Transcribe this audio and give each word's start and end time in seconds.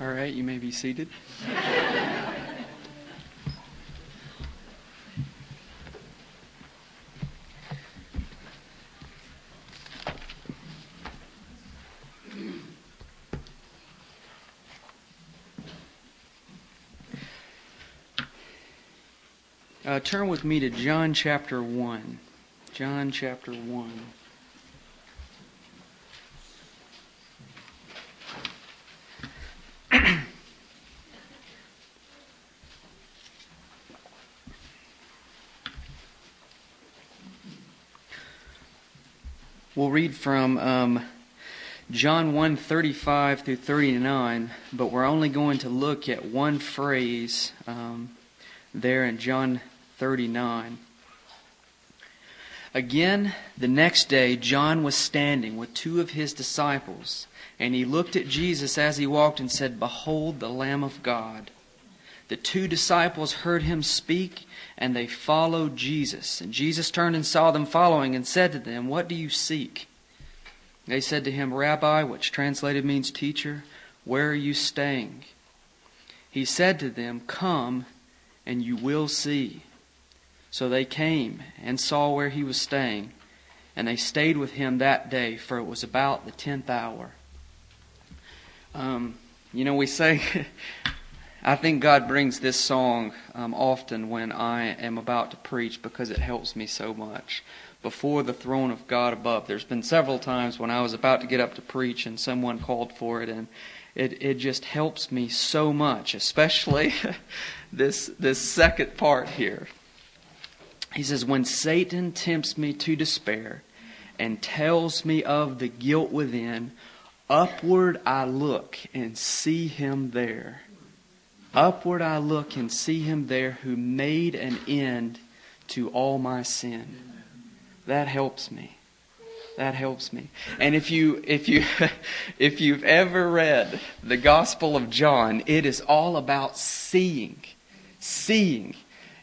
All 0.00 0.08
right, 0.08 0.32
you 0.32 0.42
may 0.42 0.56
be 0.56 0.70
seated. 0.70 1.08
Uh, 19.84 20.00
turn 20.00 20.28
with 20.28 20.44
me 20.44 20.60
to 20.60 20.70
John 20.70 21.12
chapter 21.12 21.62
1. 21.62 22.18
John 22.72 23.10
chapter 23.10 23.52
1. 23.52 23.90
We'll 39.80 39.90
read 39.90 40.14
from 40.14 40.58
um, 40.58 41.02
John 41.90 42.34
1 42.34 42.58
35 42.58 43.40
through 43.40 43.56
39, 43.56 44.50
but 44.74 44.92
we're 44.92 45.06
only 45.06 45.30
going 45.30 45.56
to 45.56 45.70
look 45.70 46.06
at 46.06 46.22
one 46.22 46.58
phrase 46.58 47.52
um, 47.66 48.10
there 48.74 49.06
in 49.06 49.16
John 49.16 49.62
39. 49.96 50.76
Again, 52.74 53.34
the 53.56 53.68
next 53.68 54.10
day, 54.10 54.36
John 54.36 54.82
was 54.82 54.94
standing 54.94 55.56
with 55.56 55.72
two 55.72 55.98
of 55.98 56.10
his 56.10 56.34
disciples, 56.34 57.26
and 57.58 57.74
he 57.74 57.86
looked 57.86 58.16
at 58.16 58.28
Jesus 58.28 58.76
as 58.76 58.98
he 58.98 59.06
walked 59.06 59.40
and 59.40 59.50
said, 59.50 59.80
Behold 59.80 60.40
the 60.40 60.50
Lamb 60.50 60.84
of 60.84 61.02
God. 61.02 61.50
The 62.28 62.36
two 62.36 62.68
disciples 62.68 63.32
heard 63.32 63.62
him 63.62 63.82
speak, 63.82 64.46
and 64.80 64.96
they 64.96 65.06
followed 65.06 65.76
Jesus. 65.76 66.40
And 66.40 66.52
Jesus 66.52 66.90
turned 66.90 67.14
and 67.14 67.26
saw 67.26 67.50
them 67.50 67.66
following, 67.66 68.16
and 68.16 68.26
said 68.26 68.50
to 68.52 68.58
them, 68.58 68.88
What 68.88 69.06
do 69.06 69.14
you 69.14 69.28
seek? 69.28 69.86
They 70.86 71.00
said 71.00 71.22
to 71.24 71.30
him, 71.30 71.52
Rabbi, 71.52 72.02
which 72.02 72.32
translated 72.32 72.84
means 72.84 73.10
teacher, 73.10 73.62
where 74.04 74.30
are 74.30 74.34
you 74.34 74.54
staying? 74.54 75.24
He 76.30 76.46
said 76.46 76.80
to 76.80 76.88
them, 76.88 77.20
Come, 77.26 77.84
and 78.46 78.62
you 78.62 78.74
will 78.74 79.06
see. 79.06 79.62
So 80.50 80.68
they 80.68 80.84
came 80.84 81.42
and 81.62 81.78
saw 81.78 82.10
where 82.10 82.30
he 82.30 82.42
was 82.42 82.60
staying, 82.60 83.12
and 83.76 83.86
they 83.86 83.96
stayed 83.96 84.36
with 84.36 84.52
him 84.52 84.78
that 84.78 85.10
day, 85.10 85.36
for 85.36 85.58
it 85.58 85.64
was 85.64 85.82
about 85.82 86.24
the 86.24 86.32
tenth 86.32 86.70
hour. 86.70 87.12
Um, 88.74 89.18
you 89.52 89.64
know, 89.64 89.74
we 89.74 89.86
say, 89.86 90.22
I 91.42 91.56
think 91.56 91.80
God 91.80 92.06
brings 92.06 92.40
this 92.40 92.58
song 92.58 93.14
um, 93.34 93.54
often 93.54 94.10
when 94.10 94.30
I 94.30 94.74
am 94.74 94.98
about 94.98 95.30
to 95.30 95.38
preach 95.38 95.80
because 95.80 96.10
it 96.10 96.18
helps 96.18 96.54
me 96.54 96.66
so 96.66 96.92
much. 96.92 97.42
Before 97.82 98.22
the 98.22 98.34
throne 98.34 98.70
of 98.70 98.86
God 98.86 99.14
above. 99.14 99.46
There's 99.46 99.64
been 99.64 99.82
several 99.82 100.18
times 100.18 100.58
when 100.58 100.70
I 100.70 100.82
was 100.82 100.92
about 100.92 101.22
to 101.22 101.26
get 101.26 101.40
up 101.40 101.54
to 101.54 101.62
preach 101.62 102.04
and 102.04 102.20
someone 102.20 102.58
called 102.58 102.92
for 102.92 103.22
it, 103.22 103.30
and 103.30 103.48
it, 103.94 104.22
it 104.22 104.34
just 104.34 104.66
helps 104.66 105.10
me 105.10 105.28
so 105.28 105.72
much, 105.72 106.12
especially 106.14 106.92
this, 107.72 108.10
this 108.18 108.38
second 108.38 108.98
part 108.98 109.30
here. 109.30 109.66
He 110.94 111.02
says, 111.02 111.24
When 111.24 111.46
Satan 111.46 112.12
tempts 112.12 112.58
me 112.58 112.74
to 112.74 112.96
despair 112.96 113.62
and 114.18 114.42
tells 114.42 115.06
me 115.06 115.24
of 115.24 115.58
the 115.58 115.68
guilt 115.68 116.10
within, 116.10 116.72
upward 117.30 117.98
I 118.04 118.24
look 118.24 118.76
and 118.92 119.16
see 119.16 119.68
him 119.68 120.10
there. 120.10 120.60
Upward 121.54 122.00
I 122.00 122.18
look 122.18 122.56
and 122.56 122.70
see 122.70 123.00
him 123.00 123.26
there 123.26 123.52
who 123.62 123.76
made 123.76 124.34
an 124.34 124.58
end 124.68 125.18
to 125.68 125.88
all 125.90 126.18
my 126.18 126.42
sin. 126.42 126.98
That 127.86 128.08
helps 128.08 128.50
me. 128.50 128.76
That 129.56 129.74
helps 129.74 130.12
me. 130.12 130.30
And 130.58 130.74
if 130.74 130.90
you 130.90 131.22
if 131.26 131.48
you 131.48 131.64
if 132.38 132.60
you've 132.60 132.84
ever 132.84 133.30
read 133.30 133.80
the 134.02 134.16
Gospel 134.16 134.76
of 134.76 134.90
John, 134.90 135.42
it 135.46 135.66
is 135.66 135.80
all 135.80 136.16
about 136.16 136.56
seeing. 136.56 137.42
Seeing. 137.98 138.74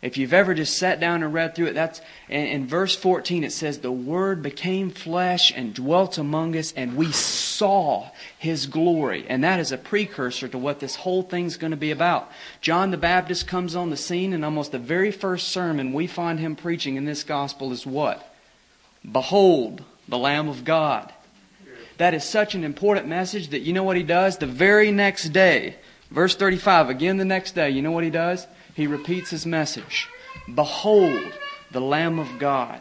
If 0.01 0.17
you've 0.17 0.33
ever 0.33 0.53
just 0.53 0.77
sat 0.77 0.99
down 0.99 1.23
and 1.23 1.33
read 1.33 1.55
through 1.55 1.67
it, 1.67 1.73
that's 1.73 2.01
in, 2.29 2.67
verse 2.67 2.95
14 2.95 3.43
it 3.43 3.51
says, 3.51 3.79
The 3.79 3.91
Word 3.91 4.43
became 4.43 4.91
flesh 4.91 5.51
and 5.55 5.73
dwelt 5.73 6.19
among 6.19 6.55
us, 6.55 6.71
and 6.73 6.95
we 6.95 7.11
saw 7.11 8.11
His 8.37 8.67
glory. 8.67 9.25
And 9.27 9.43
that 9.43 9.59
is 9.59 9.71
a 9.71 9.77
precursor 9.77 10.47
to 10.49 10.57
what 10.57 10.79
this 10.79 10.95
whole 10.95 11.23
thing's 11.23 11.57
going 11.57 11.71
to 11.71 11.77
be 11.77 11.91
about. 11.91 12.31
John 12.61 12.91
the 12.91 12.97
Baptist 12.97 13.47
comes 13.47 13.75
on 13.75 13.89
the 13.89 13.97
scene, 13.97 14.33
and 14.33 14.45
almost 14.45 14.71
the 14.71 14.79
very 14.79 15.11
first 15.11 15.49
sermon 15.49 15.93
we 15.93 16.05
find 16.05 16.39
him 16.39 16.55
preaching 16.55 16.95
in 16.95 17.05
this 17.05 17.23
gospel 17.23 17.71
is 17.71 17.85
what? 17.85 18.35
Behold, 19.09 19.83
the 20.07 20.17
Lamb 20.17 20.47
of 20.47 20.63
God. 20.63 21.11
That 21.97 22.13
is 22.13 22.23
such 22.23 22.53
an 22.53 22.63
important 22.63 23.07
message 23.07 23.49
that 23.49 23.61
you 23.61 23.73
know 23.73 23.83
what 23.83 23.97
he 23.97 24.03
does? 24.03 24.37
The 24.37 24.45
very 24.45 24.91
next 24.91 25.29
day, 25.29 25.77
verse 26.09 26.35
35, 26.35 26.89
again 26.89 27.17
the 27.17 27.25
next 27.25 27.55
day, 27.55 27.69
you 27.69 27.81
know 27.81 27.91
what 27.91 28.03
he 28.03 28.09
does? 28.09 28.47
he 28.77 28.85
repeats 28.85 29.31
his 29.31 29.45
message 29.45 30.07
Behold, 30.53 31.33
the 31.71 31.81
Lamb 31.81 32.19
of 32.19 32.37
God. 32.37 32.79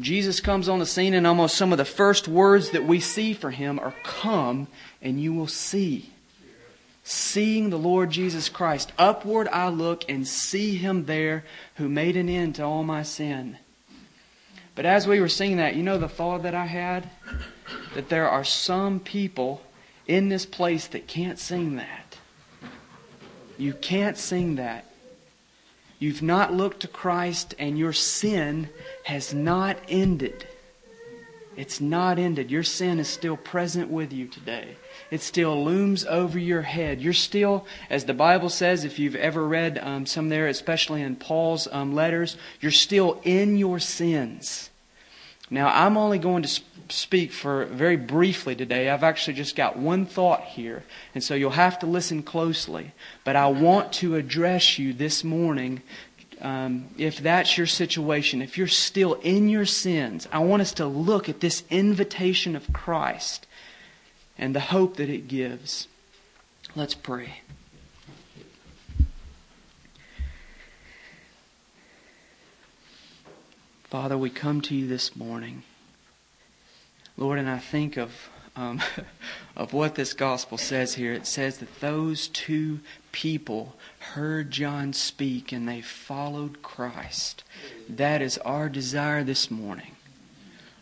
Jesus 0.00 0.40
comes 0.40 0.68
on 0.68 0.80
the 0.80 0.86
scene, 0.86 1.14
and 1.14 1.26
almost 1.26 1.56
some 1.56 1.72
of 1.72 1.78
the 1.78 1.84
first 1.84 2.26
words 2.26 2.70
that 2.70 2.84
we 2.84 2.98
see 3.00 3.32
for 3.32 3.50
him 3.50 3.78
are 3.78 3.94
Come, 4.02 4.66
and 5.00 5.20
you 5.20 5.32
will 5.32 5.46
see. 5.46 6.10
Seeing 7.04 7.70
the 7.70 7.78
Lord 7.78 8.10
Jesus 8.10 8.48
Christ. 8.48 8.92
Upward 8.98 9.46
I 9.48 9.68
look 9.68 10.04
and 10.08 10.26
see 10.26 10.76
him 10.76 11.06
there 11.06 11.44
who 11.76 11.88
made 11.88 12.16
an 12.16 12.28
end 12.28 12.56
to 12.56 12.64
all 12.64 12.82
my 12.82 13.02
sin. 13.02 13.58
But 14.74 14.86
as 14.86 15.06
we 15.06 15.20
were 15.20 15.28
singing 15.28 15.58
that, 15.58 15.76
you 15.76 15.82
know 15.82 15.98
the 15.98 16.08
thought 16.08 16.42
that 16.42 16.54
I 16.54 16.66
had? 16.66 17.08
That 17.94 18.08
there 18.08 18.28
are 18.28 18.44
some 18.44 19.00
people 19.00 19.62
in 20.06 20.28
this 20.28 20.46
place 20.46 20.86
that 20.88 21.06
can't 21.06 21.38
sing 21.38 21.76
that. 21.76 21.99
You 23.60 23.74
can't 23.74 24.16
sing 24.16 24.56
that. 24.56 24.86
You've 25.98 26.22
not 26.22 26.54
looked 26.54 26.80
to 26.80 26.88
Christ, 26.88 27.54
and 27.58 27.78
your 27.78 27.92
sin 27.92 28.70
has 29.04 29.34
not 29.34 29.76
ended. 29.86 30.46
It's 31.56 31.78
not 31.78 32.18
ended. 32.18 32.50
Your 32.50 32.62
sin 32.62 32.98
is 32.98 33.08
still 33.08 33.36
present 33.36 33.90
with 33.90 34.14
you 34.14 34.28
today. 34.28 34.76
It 35.10 35.20
still 35.20 35.62
looms 35.62 36.06
over 36.06 36.38
your 36.38 36.62
head. 36.62 37.02
You're 37.02 37.12
still, 37.12 37.66
as 37.90 38.06
the 38.06 38.14
Bible 38.14 38.48
says, 38.48 38.84
if 38.84 38.98
you've 38.98 39.16
ever 39.16 39.46
read 39.46 39.76
um, 39.76 40.06
some 40.06 40.30
there, 40.30 40.46
especially 40.46 41.02
in 41.02 41.16
Paul's 41.16 41.68
um, 41.70 41.94
letters, 41.94 42.38
you're 42.62 42.72
still 42.72 43.20
in 43.24 43.58
your 43.58 43.78
sins. 43.78 44.69
Now, 45.50 45.68
I'm 45.68 45.96
only 45.96 46.18
going 46.18 46.44
to 46.44 46.62
speak 46.88 47.32
for 47.32 47.64
very 47.66 47.96
briefly 47.96 48.54
today. 48.54 48.88
I've 48.88 49.02
actually 49.02 49.34
just 49.34 49.56
got 49.56 49.76
one 49.76 50.06
thought 50.06 50.42
here, 50.42 50.84
and 51.14 51.22
so 51.22 51.34
you'll 51.34 51.50
have 51.50 51.78
to 51.80 51.86
listen 51.86 52.22
closely. 52.22 52.92
But 53.24 53.36
I 53.36 53.48
want 53.48 53.92
to 53.94 54.16
address 54.16 54.78
you 54.78 54.92
this 54.92 55.24
morning. 55.24 55.82
Um, 56.40 56.86
if 56.96 57.18
that's 57.18 57.58
your 57.58 57.66
situation, 57.66 58.42
if 58.42 58.56
you're 58.56 58.66
still 58.66 59.14
in 59.14 59.48
your 59.48 59.66
sins, 59.66 60.26
I 60.32 60.38
want 60.38 60.62
us 60.62 60.72
to 60.74 60.86
look 60.86 61.28
at 61.28 61.40
this 61.40 61.64
invitation 61.68 62.56
of 62.56 62.72
Christ 62.72 63.46
and 64.38 64.54
the 64.54 64.60
hope 64.60 64.96
that 64.96 65.10
it 65.10 65.28
gives. 65.28 65.86
Let's 66.74 66.94
pray. 66.94 67.40
Father, 73.90 74.16
we 74.16 74.30
come 74.30 74.60
to 74.60 74.74
you 74.76 74.86
this 74.86 75.16
morning. 75.16 75.64
Lord, 77.16 77.40
and 77.40 77.50
I 77.50 77.58
think 77.58 77.96
of 77.96 78.30
um, 78.54 78.80
of 79.56 79.72
what 79.72 79.96
this 79.96 80.12
gospel 80.12 80.58
says 80.58 80.94
here. 80.94 81.12
It 81.12 81.26
says 81.26 81.58
that 81.58 81.80
those 81.80 82.28
two 82.28 82.78
people 83.10 83.74
heard 84.14 84.52
John 84.52 84.92
speak 84.92 85.50
and 85.50 85.68
they 85.68 85.80
followed 85.80 86.62
Christ. 86.62 87.42
That 87.88 88.22
is 88.22 88.38
our 88.38 88.68
desire 88.68 89.24
this 89.24 89.50
morning, 89.50 89.96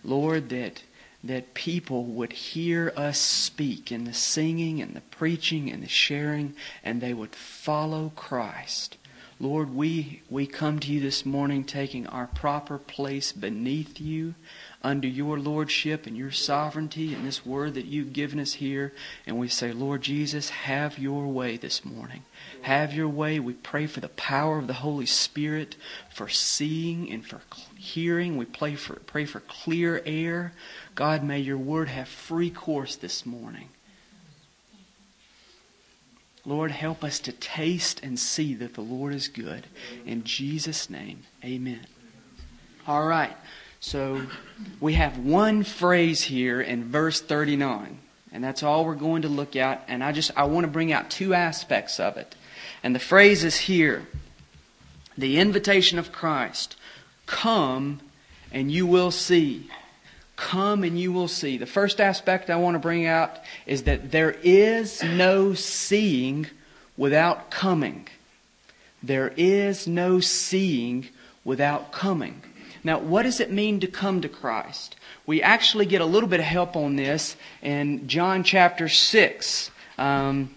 Lord. 0.04 0.50
That 0.50 0.82
that 1.24 1.54
people 1.54 2.04
would 2.04 2.34
hear 2.34 2.92
us 2.94 3.18
speak 3.18 3.90
in 3.90 4.04
the 4.04 4.12
singing 4.12 4.82
and 4.82 4.94
the 4.94 5.00
preaching 5.00 5.70
and 5.70 5.82
the 5.82 5.88
sharing, 5.88 6.54
and 6.84 7.00
they 7.00 7.14
would 7.14 7.34
follow 7.34 8.12
Christ. 8.14 8.98
Lord, 9.40 9.72
we, 9.72 10.22
we 10.28 10.48
come 10.48 10.80
to 10.80 10.92
you 10.92 11.00
this 11.00 11.24
morning 11.24 11.62
taking 11.62 12.08
our 12.08 12.26
proper 12.26 12.76
place 12.76 13.30
beneath 13.30 14.00
you 14.00 14.34
under 14.82 15.06
your 15.06 15.38
lordship 15.38 16.08
and 16.08 16.16
your 16.16 16.32
sovereignty 16.32 17.14
and 17.14 17.24
this 17.24 17.46
word 17.46 17.74
that 17.74 17.84
you've 17.84 18.12
given 18.12 18.40
us 18.40 18.54
here. 18.54 18.92
And 19.26 19.38
we 19.38 19.46
say, 19.46 19.70
Lord 19.70 20.02
Jesus, 20.02 20.50
have 20.50 20.98
your 20.98 21.28
way 21.28 21.56
this 21.56 21.84
morning. 21.84 22.24
Have 22.62 22.92
your 22.92 23.08
way. 23.08 23.38
We 23.38 23.52
pray 23.52 23.86
for 23.86 24.00
the 24.00 24.08
power 24.08 24.58
of 24.58 24.66
the 24.66 24.72
Holy 24.72 25.06
Spirit, 25.06 25.76
for 26.10 26.28
seeing 26.28 27.08
and 27.08 27.24
for 27.24 27.40
hearing. 27.76 28.36
We 28.36 28.44
pray 28.44 28.74
for, 28.74 28.94
pray 28.94 29.24
for 29.24 29.38
clear 29.40 30.02
air. 30.04 30.52
God, 30.96 31.22
may 31.22 31.38
your 31.38 31.58
word 31.58 31.88
have 31.88 32.08
free 32.08 32.50
course 32.50 32.96
this 32.96 33.24
morning. 33.24 33.68
Lord, 36.48 36.70
help 36.70 37.04
us 37.04 37.20
to 37.20 37.32
taste 37.32 38.00
and 38.02 38.18
see 38.18 38.54
that 38.54 38.72
the 38.72 38.80
Lord 38.80 39.14
is 39.14 39.28
good. 39.28 39.66
In 40.06 40.24
Jesus' 40.24 40.88
name, 40.88 41.24
amen. 41.44 41.86
All 42.86 43.06
right. 43.06 43.36
So 43.80 44.22
we 44.80 44.94
have 44.94 45.18
one 45.18 45.62
phrase 45.62 46.22
here 46.22 46.62
in 46.62 46.84
verse 46.90 47.20
39, 47.20 47.98
and 48.32 48.42
that's 48.42 48.62
all 48.62 48.86
we're 48.86 48.94
going 48.94 49.22
to 49.22 49.28
look 49.28 49.56
at. 49.56 49.84
And 49.88 50.02
I 50.02 50.12
just 50.12 50.30
I 50.38 50.44
want 50.44 50.64
to 50.64 50.72
bring 50.72 50.90
out 50.90 51.10
two 51.10 51.34
aspects 51.34 52.00
of 52.00 52.16
it. 52.16 52.34
And 52.82 52.94
the 52.94 53.00
phrase 53.00 53.44
is 53.44 53.58
here 53.58 54.06
the 55.18 55.38
invitation 55.38 55.98
of 55.98 56.12
Christ 56.12 56.76
come 57.26 58.00
and 58.50 58.72
you 58.72 58.86
will 58.86 59.10
see. 59.10 59.68
Come 60.38 60.84
and 60.84 60.98
you 60.98 61.10
will 61.10 61.26
see. 61.26 61.58
The 61.58 61.66
first 61.66 62.00
aspect 62.00 62.48
I 62.48 62.54
want 62.54 62.76
to 62.76 62.78
bring 62.78 63.06
out 63.06 63.40
is 63.66 63.82
that 63.82 64.12
there 64.12 64.36
is 64.44 65.02
no 65.02 65.52
seeing 65.52 66.46
without 66.96 67.50
coming. 67.50 68.06
There 69.02 69.32
is 69.36 69.88
no 69.88 70.20
seeing 70.20 71.08
without 71.44 71.90
coming. 71.90 72.40
Now, 72.84 73.00
what 73.00 73.24
does 73.24 73.40
it 73.40 73.50
mean 73.50 73.80
to 73.80 73.88
come 73.88 74.20
to 74.20 74.28
Christ? 74.28 74.94
We 75.26 75.42
actually 75.42 75.86
get 75.86 76.00
a 76.00 76.06
little 76.06 76.28
bit 76.28 76.38
of 76.38 76.46
help 76.46 76.76
on 76.76 76.94
this 76.94 77.36
in 77.60 78.06
John 78.06 78.44
chapter 78.44 78.88
6. 78.88 79.72
Um, 79.98 80.54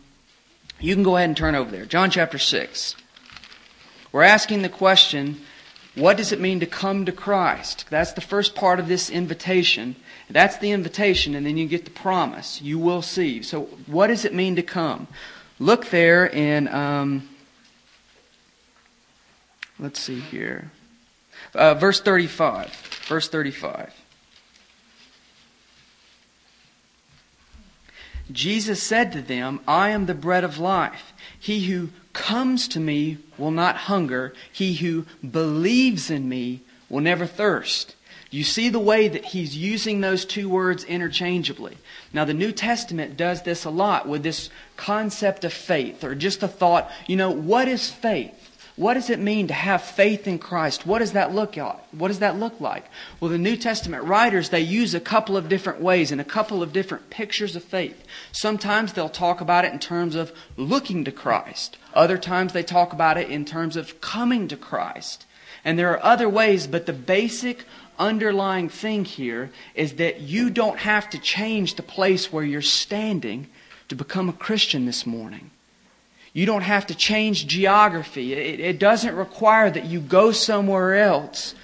you 0.80 0.94
can 0.94 1.04
go 1.04 1.18
ahead 1.18 1.30
and 1.30 1.36
turn 1.36 1.56
over 1.56 1.72
there. 1.72 1.86
John 1.86 2.12
chapter 2.12 2.38
6. 2.38 2.96
We're 4.12 4.22
asking 4.22 4.62
the 4.62 4.70
question 4.70 5.42
what 5.96 6.16
does 6.16 6.32
it 6.32 6.40
mean 6.40 6.62
to 6.62 6.66
come 6.66 7.06
to 7.06 7.12
Christ? 7.12 7.86
That's 7.90 8.14
the 8.14 8.22
first 8.22 8.56
part 8.56 8.80
of 8.80 8.88
this 8.88 9.10
invitation. 9.10 9.98
That's 10.30 10.58
the 10.58 10.72
invitation, 10.72 11.36
and 11.36 11.46
then 11.46 11.58
you 11.58 11.68
get 11.68 11.84
the 11.84 11.92
promise. 11.92 12.62
You 12.62 12.80
will 12.80 13.02
see. 13.02 13.44
So, 13.44 13.64
what 13.88 14.08
does 14.08 14.24
it 14.24 14.34
mean 14.34 14.56
to 14.56 14.64
come? 14.64 15.08
Look 15.60 15.90
there 15.90 16.26
in, 16.26 16.70
um, 16.70 17.30
let's 19.78 20.00
see 20.00 20.22
here, 20.22 20.72
uh, 21.54 21.74
verse 21.74 22.00
35. 22.00 22.74
Verse 23.08 23.28
35. 23.28 23.94
Jesus 28.32 28.82
said 28.82 29.12
to 29.12 29.22
them, 29.22 29.60
I 29.68 29.90
am 29.90 30.06
the 30.06 30.14
bread 30.14 30.46
of 30.46 30.58
life. 30.58 31.14
He 31.38 31.66
who 31.68 31.90
comes 32.14 32.68
to 32.70 32.80
me 32.80 33.18
will 33.38 33.52
not 33.52 33.76
hunger. 33.76 34.34
He 34.52 34.76
who 34.76 35.06
believes 35.28 36.10
in 36.10 36.28
me 36.28 36.62
will 36.90 37.02
never 37.02 37.26
thirst. 37.26 37.96
You 38.30 38.46
see 38.46 38.70
the 38.70 38.80
way 38.80 39.10
that 39.10 39.26
he's 39.26 39.58
using 39.58 40.00
those 40.00 40.24
two 40.24 40.48
words 40.48 40.86
interchangeably. 40.86 41.78
Now, 42.14 42.24
the 42.24 42.34
New 42.34 42.54
Testament 42.54 43.18
does 43.18 43.42
this 43.42 43.66
a 43.66 43.70
lot 43.70 44.08
with 44.08 44.24
this 44.24 44.50
concept 44.78 45.44
of 45.44 45.52
faith, 45.52 46.04
or 46.04 46.16
just 46.16 46.40
the 46.40 46.48
thought, 46.48 46.90
you 47.08 47.18
know, 47.18 47.30
what 47.30 47.68
is 47.68 47.90
faith? 47.90 48.51
What 48.82 48.96
does 48.96 49.12
it 49.12 49.20
mean 49.20 49.48
to 49.48 49.54
have 49.54 49.84
faith 49.84 50.26
in 50.26 50.40
Christ? 50.40 50.88
What 50.88 51.00
does 51.00 51.12
that 51.12 51.36
look 51.36 51.56
like? 51.56 51.78
What 51.92 52.08
does 52.08 52.18
that 52.18 52.40
look 52.40 52.60
like? 52.60 52.86
Well, 53.20 53.30
the 53.30 53.38
New 53.38 53.56
Testament 53.56 54.06
writers, 54.06 54.50
they 54.50 54.62
use 54.62 54.96
a 54.96 55.00
couple 55.00 55.38
of 55.38 55.48
different 55.48 55.82
ways 55.82 56.12
and 56.12 56.20
a 56.20 56.24
couple 56.24 56.64
of 56.64 56.74
different 56.74 57.12
pictures 57.12 57.56
of 57.56 57.64
faith. 57.64 58.04
Sometimes 58.32 58.94
they'll 58.94 59.08
talk 59.08 59.40
about 59.40 59.66
it 59.66 59.72
in 59.72 59.78
terms 59.78 60.16
of 60.16 60.32
looking 60.58 61.04
to 61.04 61.12
Christ. 61.12 61.78
Other 61.94 62.18
times 62.18 62.54
they 62.54 62.64
talk 62.64 62.92
about 62.92 63.20
it 63.20 63.30
in 63.30 63.46
terms 63.46 63.76
of 63.76 64.02
coming 64.02 64.48
to 64.48 64.58
Christ. 64.58 65.28
And 65.64 65.78
there 65.78 65.92
are 65.92 66.04
other 66.04 66.28
ways, 66.28 66.66
but 66.66 66.88
the 66.88 66.92
basic 66.94 67.66
underlying 68.00 68.68
thing 68.68 69.06
here 69.06 69.52
is 69.76 69.98
that 69.98 70.22
you 70.22 70.50
don't 70.50 70.80
have 70.80 71.08
to 71.12 71.20
change 71.20 71.76
the 71.76 71.84
place 71.84 72.34
where 72.34 72.44
you're 72.44 72.64
standing 72.64 73.48
to 73.90 73.96
become 73.96 74.28
a 74.28 74.34
Christian 74.34 74.88
this 74.88 75.06
morning. 75.06 75.52
You 76.34 76.46
don't 76.46 76.62
have 76.62 76.88
to 76.88 76.96
change 76.96 77.48
geography. 77.48 78.34
It, 78.34 78.60
it, 78.60 78.80
doesn't 78.80 79.16
require 79.16 79.70
that 79.70 79.86
you 79.86 80.00
go 80.00 80.32
somewhere 80.32 80.96
else 80.96 81.56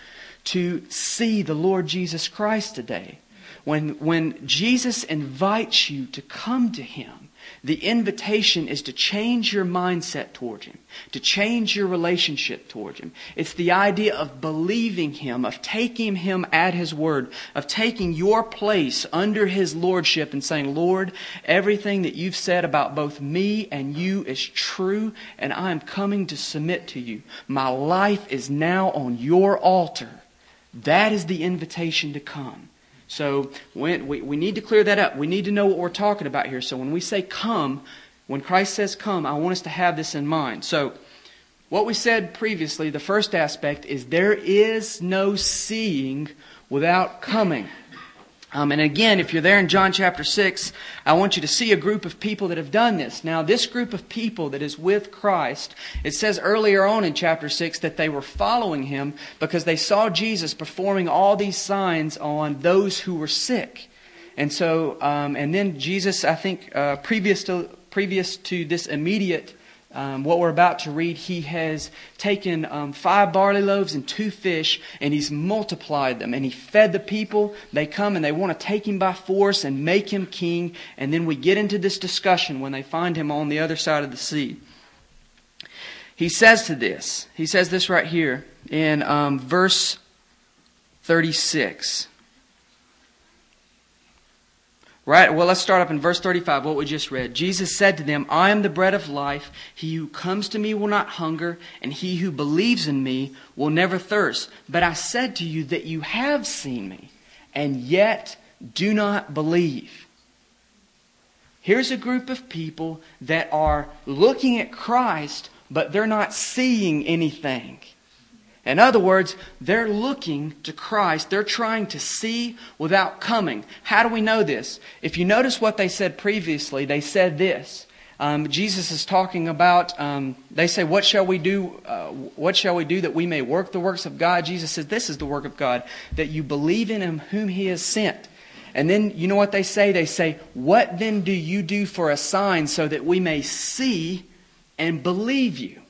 to 0.45 0.83
see 0.89 1.41
the 1.41 1.53
Lord 1.53 1.87
Jesus 1.87 2.27
Christ 2.27 2.75
today. 2.75 3.19
When, 3.67 3.99
when 3.99 4.47
Jesus 4.47 5.03
invites 5.03 5.89
you 5.89 6.05
to 6.05 6.21
come 6.21 6.71
to 6.71 6.81
Him, 6.81 7.27
the 7.61 7.83
invitation 7.83 8.69
is 8.69 8.81
to 8.83 8.93
change 8.93 9.51
your 9.51 9.65
mindset 9.65 10.31
towards 10.31 10.67
Him, 10.67 10.77
to 11.11 11.19
change 11.19 11.75
your 11.75 11.87
relationship 11.87 12.69
towards 12.69 13.01
Him. 13.01 13.11
It's 13.35 13.51
the 13.51 13.71
idea 13.71 14.15
of 14.15 14.39
believing 14.39 15.15
Him, 15.15 15.43
of 15.43 15.61
taking 15.61 16.15
Him 16.15 16.47
at 16.53 16.75
His 16.75 16.93
word, 16.93 17.29
of 17.55 17.67
taking 17.67 18.13
your 18.13 18.41
place 18.41 19.05
under 19.11 19.47
His 19.47 19.75
Lordship 19.75 20.31
and 20.31 20.41
saying, 20.41 20.73
Lord, 20.73 21.11
everything 21.43 22.03
that 22.03 22.15
you've 22.15 22.37
said 22.37 22.63
about 22.63 22.95
both 22.95 23.19
me 23.19 23.67
and 23.69 23.97
you 23.97 24.23
is 24.23 24.41
true, 24.41 25.11
and 25.37 25.51
I 25.51 25.71
am 25.71 25.81
coming 25.81 26.25
to 26.27 26.37
submit 26.37 26.87
to 26.87 27.01
you. 27.01 27.21
My 27.49 27.67
life 27.67 28.31
is 28.31 28.49
now 28.49 28.91
on 28.91 29.17
your 29.17 29.59
altar. 29.59 30.21
That 30.73 31.11
is 31.11 31.25
the 31.25 31.43
invitation 31.43 32.13
to 32.13 32.21
come. 32.21 32.69
So 33.07 33.51
when, 33.73 34.07
we, 34.07 34.21
we 34.21 34.35
need 34.35 34.55
to 34.55 34.61
clear 34.61 34.83
that 34.83 34.99
up. 34.99 35.15
We 35.15 35.27
need 35.27 35.45
to 35.45 35.51
know 35.51 35.65
what 35.65 35.77
we're 35.77 35.89
talking 35.89 36.27
about 36.27 36.47
here. 36.47 36.61
So 36.61 36.77
when 36.77 36.91
we 36.91 36.99
say 36.99 37.21
come, 37.21 37.83
when 38.27 38.41
Christ 38.41 38.73
says 38.73 38.95
come, 38.95 39.25
I 39.25 39.33
want 39.33 39.53
us 39.53 39.61
to 39.61 39.69
have 39.69 39.95
this 39.95 40.13
in 40.13 40.27
mind. 40.27 40.65
So 40.65 40.93
what 41.69 41.85
we 41.85 41.93
said 41.93 42.33
previously, 42.33 42.89
the 42.89 42.99
first 42.99 43.33
aspect 43.33 43.85
is 43.85 44.05
there 44.05 44.33
is 44.33 45.01
no 45.01 45.35
seeing 45.35 46.29
without 46.69 47.21
coming. 47.21 47.67
Um, 48.53 48.71
and 48.71 48.79
again, 48.79 49.19
if 49.19 49.33
you're 49.33 49.41
there 49.41 49.59
in 49.59 49.67
John 49.67 49.91
chapter 49.91 50.23
6, 50.23 50.71
I 51.05 51.13
want 51.13 51.35
you 51.35 51.41
to 51.41 51.47
see 51.47 51.73
a 51.73 51.77
group 51.77 52.05
of 52.05 52.19
people 52.19 52.47
that 52.47 52.57
have 52.57 52.71
done 52.71 52.95
this. 52.95 53.23
Now, 53.23 53.41
this 53.41 53.65
group 53.65 53.93
of 53.93 54.07
people 54.07 54.49
that 54.51 54.61
is 54.61 54.79
with 54.79 55.11
Christ, 55.11 55.75
it 56.05 56.13
says 56.13 56.39
earlier 56.39 56.85
on 56.85 57.03
in 57.03 57.13
chapter 57.13 57.49
6 57.49 57.79
that 57.79 57.97
they 57.97 58.07
were 58.07 58.21
following 58.21 58.83
him 58.83 59.15
because 59.39 59.65
they 59.65 59.75
saw 59.75 60.09
Jesus 60.09 60.53
performing 60.53 61.09
all 61.09 61.35
these 61.35 61.57
signs 61.57 62.17
on 62.17 62.59
those 62.59 63.01
who 63.01 63.15
were 63.15 63.27
sick. 63.27 63.89
And 64.37 64.53
so, 64.53 64.97
um, 65.01 65.35
and 65.35 65.53
then 65.53 65.77
Jesus, 65.77 66.23
I 66.23 66.35
think, 66.35 66.73
uh, 66.73 66.97
previous 66.97 67.43
to, 67.45 67.69
previous 67.89 68.37
to 68.37 68.63
this 68.63 68.85
immediate 68.85 69.55
um, 69.93 70.23
what 70.23 70.39
we're 70.39 70.49
about 70.49 70.79
to 70.79 70.91
read, 70.91 71.17
he 71.17 71.41
has 71.41 71.91
taken 72.17 72.65
um, 72.65 72.91
five 72.91 73.31
barley 73.31 73.61
loaves 73.61 73.95
and 73.95 74.07
two 74.07 74.29
fish, 74.31 74.81
and 74.99 75.13
he's 75.13 75.31
multiplied 75.31 76.19
them, 76.19 76.33
and 76.33 76.43
he 76.43 76.51
fed 76.51 76.91
the 76.91 76.99
people. 76.99 77.55
They 77.71 77.87
come 77.87 78.15
and 78.15 78.23
they 78.23 78.33
want 78.33 78.57
to 78.57 78.65
take 78.65 78.87
him 78.87 78.99
by 78.99 79.13
force 79.13 79.63
and 79.63 79.85
make 79.85 80.11
him 80.11 80.25
king, 80.25 80.75
and 80.97 81.13
then 81.13 81.25
we 81.25 81.35
get 81.35 81.57
into 81.57 81.77
this 81.77 81.97
discussion 81.97 82.59
when 82.59 82.73
they 82.73 82.83
find 82.83 83.15
him 83.15 83.31
on 83.31 83.49
the 83.49 83.59
other 83.59 83.77
side 83.77 84.03
of 84.03 84.11
the 84.11 84.17
sea. 84.17 84.57
He 86.15 86.29
says 86.29 86.63
to 86.63 86.75
this, 86.75 87.27
he 87.35 87.45
says 87.45 87.69
this 87.69 87.89
right 87.89 88.07
here 88.07 88.45
in 88.69 89.03
um, 89.03 89.39
verse 89.39 89.99
36. 91.03 92.07
Right? 95.07 95.33
Well, 95.33 95.47
let's 95.47 95.61
start 95.61 95.81
up 95.81 95.89
in 95.89 96.01
verse 96.01 96.19
35, 96.19 96.65
what 96.65 96.75
we 96.75 96.83
just 96.83 97.11
read. 97.11 97.33
Jesus 97.33 97.77
said 97.77 97.95
to 97.95 98.03
them, 98.03 98.25
I 98.27 98.49
am 98.49 98.61
the 98.61 98.69
bread 98.69 98.93
of 98.93 99.07
life. 99.07 99.49
He 99.73 99.95
who 99.95 100.07
comes 100.07 100.49
to 100.49 100.59
me 100.59 100.73
will 100.73 100.89
not 100.89 101.07
hunger, 101.07 101.57
and 101.81 101.93
he 101.93 102.17
who 102.17 102.29
believes 102.29 102.89
in 102.89 103.03
me 103.03 103.33
will 103.55 103.69
never 103.69 103.97
thirst. 103.97 104.49
But 104.67 104.83
I 104.83 104.91
said 104.91 105.37
to 105.37 105.45
you 105.45 105.63
that 105.63 105.85
you 105.85 106.01
have 106.01 106.45
seen 106.45 106.89
me, 106.89 107.09
and 107.55 107.77
yet 107.77 108.35
do 108.73 108.93
not 108.93 109.33
believe. 109.33 110.07
Here's 111.61 111.89
a 111.89 111.95
group 111.95 112.29
of 112.29 112.49
people 112.49 112.99
that 113.21 113.47
are 113.53 113.87
looking 114.05 114.59
at 114.59 114.73
Christ, 114.73 115.49
but 115.71 115.93
they're 115.93 116.05
not 116.05 116.33
seeing 116.33 117.07
anything. 117.07 117.79
In 118.67 118.79
other 118.79 118.99
words, 118.99 119.37
they're 119.61 119.87
looking 119.87 120.53
to 120.63 120.73
Christ. 120.73 121.29
They're 121.29 121.41
trying 121.41 121.87
to 121.87 121.99
see 122.01 122.57
without 122.77 123.21
coming. 123.21 123.63
How 123.83 124.03
do 124.03 124.09
we 124.09 124.19
know 124.19 124.43
this? 124.43 124.81
If 125.01 125.17
you 125.17 125.23
notice 125.23 125.61
what 125.61 125.77
they 125.77 125.87
said 125.87 126.17
previously, 126.17 126.83
they 126.83 126.99
said 126.99 127.37
this. 127.37 127.87
Um, 128.19 128.49
Jesus 128.49 128.91
is 128.91 129.05
talking 129.05 129.47
about. 129.47 129.97
Um, 129.97 130.35
they 130.51 130.67
say, 130.67 130.83
"What 130.83 131.05
shall 131.05 131.25
we 131.25 131.37
do? 131.37 131.79
Uh, 131.85 132.07
what 132.35 132.57
shall 132.57 132.75
we 132.75 132.83
do 132.83 132.99
that 133.01 133.13
we 133.13 133.25
may 133.25 133.41
work 133.41 133.71
the 133.71 133.79
works 133.79 134.05
of 134.05 134.17
God?" 134.17 134.45
Jesus 134.45 134.71
says, 134.71 134.87
"This 134.87 135.09
is 135.09 135.17
the 135.17 135.25
work 135.25 135.45
of 135.45 135.55
God, 135.55 135.83
that 136.15 136.27
you 136.27 136.43
believe 136.43 136.91
in 136.91 137.01
Him 137.01 137.19
whom 137.31 137.47
He 137.47 137.67
has 137.67 137.81
sent." 137.85 138.27
And 138.75 138.89
then 138.89 139.13
you 139.15 139.27
know 139.27 139.35
what 139.35 139.53
they 139.53 139.63
say? 139.63 139.93
They 139.93 140.05
say, 140.05 140.39
"What 140.53 140.99
then 140.99 141.21
do 141.21 141.31
you 141.31 141.61
do 141.61 141.85
for 141.85 142.11
a 142.11 142.17
sign 142.17 142.67
so 142.67 142.87
that 142.87 143.05
we 143.05 143.21
may 143.21 143.43
see 143.43 144.25
and 144.77 145.01
believe 145.01 145.57
you?" 145.57 145.83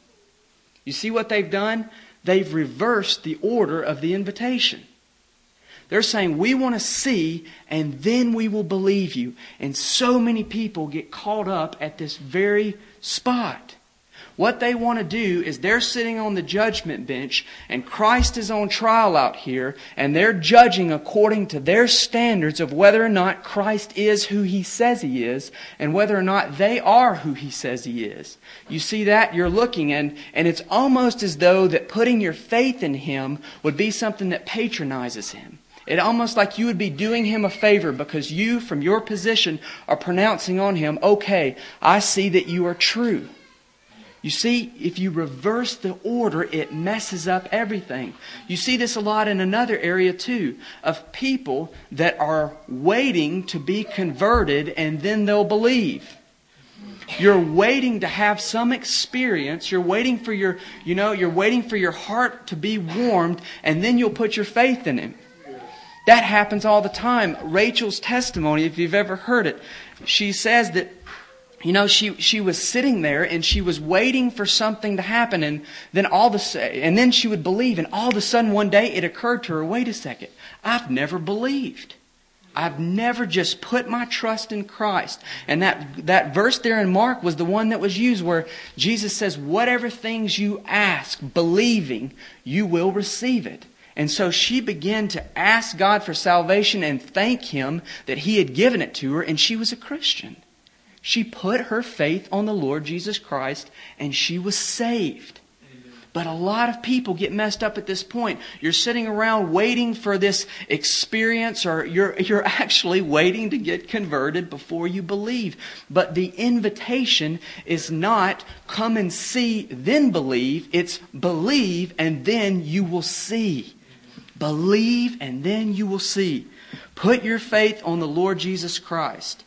You 0.86 0.94
see 0.94 1.12
what 1.12 1.28
they've 1.28 1.50
done? 1.50 1.90
They've 2.28 2.54
reversed 2.54 3.24
the 3.24 3.40
order 3.42 3.82
of 3.82 4.02
the 4.02 4.14
invitation. 4.14 4.84
They're 5.90 6.04
saying, 6.04 6.38
We 6.38 6.54
want 6.54 6.76
to 6.76 6.80
see, 6.80 7.46
and 7.70 8.04
then 8.04 8.34
we 8.34 8.48
will 8.48 8.64
believe 8.64 9.16
you. 9.16 9.34
And 9.60 9.76
so 9.76 10.20
many 10.20 10.44
people 10.44 10.88
get 10.88 11.10
caught 11.10 11.48
up 11.48 11.76
at 11.80 11.98
this 11.98 12.18
very 12.18 12.78
spot. 13.02 13.77
What 14.38 14.60
they 14.60 14.76
want 14.76 15.00
to 15.00 15.04
do 15.04 15.42
is 15.42 15.58
they're 15.58 15.82
sitting 15.82 16.20
on 16.20 16.36
the 16.36 16.44
judgment 16.44 17.08
bench 17.08 17.44
and 17.68 17.84
Christ 17.84 18.38
is 18.38 18.52
on 18.52 18.70
trial 18.70 19.18
out 19.18 19.36
here 19.36 19.76
and 19.98 20.16
they're 20.16 20.32
judging 20.32 20.92
according 20.92 21.48
to 21.48 21.60
their 21.60 21.88
standards 21.88 22.60
of 22.60 22.72
whether 22.72 23.04
or 23.04 23.10
not 23.10 23.44
Christ 23.44 23.98
is 23.98 24.26
who 24.26 24.44
he 24.44 24.62
says 24.62 25.02
he 25.02 25.24
is 25.24 25.52
and 25.80 25.92
whether 25.92 26.16
or 26.16 26.22
not 26.22 26.60
they 26.60 26.80
are 26.80 27.16
who 27.16 27.34
he 27.34 27.50
says 27.50 27.86
he 27.86 28.06
is. 28.06 28.38
You 28.70 28.78
see 28.78 29.06
that? 29.06 29.34
You're 29.34 29.50
looking 29.50 29.92
and, 29.92 30.16
and 30.36 30.48
it's 30.48 30.62
almost 30.70 31.24
as 31.24 31.38
though 31.38 31.68
that 31.70 31.90
putting 31.90 32.22
your 32.22 32.34
faith 32.34 32.84
in 32.84 32.94
him 32.94 33.40
would 33.64 33.76
be 33.76 33.90
something 33.90 34.30
that 34.30 34.46
patronizes 34.46 35.32
him. 35.32 35.58
It 35.88 35.98
almost 35.98 36.38
like 36.38 36.60
you 36.60 36.68
would 36.68 36.78
be 36.78 36.92
doing 36.92 37.26
him 37.26 37.44
a 37.44 37.50
favor 37.50 37.92
because 37.92 38.32
you, 38.32 38.60
from 38.60 38.84
your 38.84 39.02
position, 39.02 39.60
are 39.88 39.98
pronouncing 39.98 40.60
on 40.60 40.76
him, 40.76 41.00
okay, 41.02 41.56
I 41.82 42.00
see 42.00 42.30
that 42.30 42.48
you 42.48 42.68
are 42.68 42.76
true. 42.76 43.30
You 44.22 44.32
see, 44.32 44.74
if 44.80 44.98
you 44.98 45.12
reverse 45.12 45.76
the 45.76 45.98
order, 46.04 46.44
it 46.44 46.74
messes 46.74 47.28
up 47.28 47.48
everything. 47.52 48.16
You 48.48 48.58
see 48.58 48.76
this 48.76 48.96
a 48.96 49.00
lot 49.00 49.28
in 49.28 49.40
another 49.40 49.78
area 49.78 50.12
too, 50.12 50.58
of 50.84 51.12
people 51.12 51.74
that 51.92 52.20
are 52.20 52.58
waiting 52.68 53.44
to 53.46 53.60
be 53.60 53.84
converted 53.84 54.70
and 54.70 55.02
then 55.02 55.26
they'll 55.26 55.44
believe. 55.44 56.18
You're 57.20 57.40
waiting 57.40 58.02
to 58.02 58.08
have 58.08 58.42
some 58.42 58.74
experience. 58.74 59.72
You're 59.72 59.82
waiting 59.82 60.20
for 60.20 60.34
your, 60.34 60.58
you 60.84 60.94
know, 60.94 61.14
you're 61.14 61.30
waiting 61.30 61.64
for 61.64 61.78
your 61.78 61.92
heart 61.92 62.48
to 62.48 62.56
be 62.56 62.78
warmed 62.78 63.42
and 63.64 63.84
then 63.84 63.98
you'll 63.98 64.10
put 64.10 64.36
your 64.36 64.46
faith 64.46 64.88
in 64.88 64.98
Him. 64.98 65.16
That 66.08 66.24
happens 66.24 66.64
all 66.66 66.82
the 66.82 66.90
time. 66.90 67.38
Rachel's 67.44 68.00
testimony, 68.00 68.64
if 68.64 68.78
you've 68.78 68.94
ever 68.94 69.16
heard 69.16 69.46
it, 69.46 69.62
she 70.06 70.32
says 70.32 70.72
that 70.72 70.97
you 71.64 71.74
know, 71.74 71.88
she, 71.88 72.14
she 72.16 72.40
was 72.40 72.62
sitting 72.62 73.02
there 73.02 73.24
and 73.24 73.44
she 73.44 73.62
was 73.62 73.80
waiting 73.80 74.30
for 74.30 74.46
something 74.46 74.98
to 74.98 75.02
happen 75.02 75.42
and 75.42 75.64
then 75.92 76.06
all 76.06 76.30
the, 76.30 76.62
and 76.62 76.98
then 76.98 77.12
she 77.12 77.28
would 77.28 77.44
believe 77.44 77.80
and 77.80 77.88
all 77.92 78.10
of 78.10 78.16
a 78.16 78.22
sudden 78.22 78.52
one 78.52 78.70
day 78.70 78.94
it 78.94 79.04
occurred 79.04 79.44
to 79.44 79.54
her, 79.54 79.66
wait 79.66 79.88
a 79.88 79.94
second, 79.94 80.30
I've 80.64 80.92
never 80.92 81.18
believed. 81.18 81.96
I've 82.56 82.80
never 82.80 83.28
just 83.28 83.62
put 83.62 83.88
my 83.88 84.06
trust 84.06 84.52
in 84.52 84.66
Christ. 84.66 85.22
And 85.48 85.62
that, 85.62 86.08
that 86.08 86.34
verse 86.34 86.58
there 86.58 86.80
in 86.80 86.92
Mark 86.92 87.22
was 87.22 87.36
the 87.36 87.46
one 87.46 87.70
that 87.70 87.80
was 87.80 88.00
used 88.00 88.24
where 88.24 88.48
Jesus 88.76 89.16
says, 89.16 89.38
whatever 89.38 89.92
things 89.92 90.40
you 90.40 90.64
ask, 90.66 91.20
believing, 91.34 92.14
you 92.44 92.66
will 92.66 92.92
receive 92.92 93.46
it. 93.46 93.66
And 93.96 94.10
so 94.10 94.32
she 94.32 94.60
began 94.60 95.08
to 95.10 95.38
ask 95.38 95.78
God 95.78 96.04
for 96.04 96.16
salvation 96.16 96.84
and 96.84 97.02
thank 97.02 97.46
Him 97.46 97.82
that 98.08 98.20
He 98.20 98.38
had 98.38 98.56
given 98.56 98.82
it 98.82 98.94
to 98.96 99.14
her, 99.16 99.22
and 99.22 99.40
she 99.40 99.56
was 99.56 99.72
a 99.72 99.76
Christian. 99.78 100.38
She 101.08 101.24
put 101.24 101.62
her 101.62 101.82
faith 101.82 102.28
on 102.34 102.48
the 102.48 102.54
Lord 102.54 102.84
Jesus 102.84 103.18
Christ 103.18 103.72
and 103.98 104.14
she 104.14 104.38
was 104.38 104.58
saved. 104.58 105.40
But 106.12 106.28
a 106.28 106.34
lot 106.34 106.68
of 106.68 106.82
people 106.82 107.14
get 107.14 107.32
messed 107.32 107.64
up 107.64 107.78
at 107.78 107.86
this 107.86 108.04
point. 108.04 108.42
You're 108.60 108.74
sitting 108.74 109.08
around 109.08 109.54
waiting 109.54 109.94
for 109.94 110.18
this 110.18 110.46
experience, 110.68 111.66
or 111.66 111.86
you're, 111.86 112.20
you're 112.20 112.46
actually 112.46 113.00
waiting 113.00 113.52
to 113.52 113.58
get 113.58 113.88
converted 113.88 114.50
before 114.50 114.86
you 114.86 115.02
believe. 115.02 115.56
But 115.90 116.14
the 116.14 116.34
invitation 116.36 117.40
is 117.66 117.90
not 117.90 118.44
come 118.68 118.98
and 118.98 119.14
see, 119.14 119.66
then 119.72 120.12
believe. 120.12 120.68
It's 120.74 120.98
believe 121.18 121.94
and 121.98 122.26
then 122.26 122.66
you 122.66 122.84
will 122.84 123.02
see. 123.02 123.76
Believe 124.38 125.16
and 125.22 125.42
then 125.42 125.74
you 125.74 125.88
will 125.88 126.00
see. 126.00 126.48
Put 126.96 127.24
your 127.24 127.40
faith 127.40 127.82
on 127.86 128.02
the 128.02 128.08
Lord 128.10 128.40
Jesus 128.40 128.78
Christ. 128.78 129.46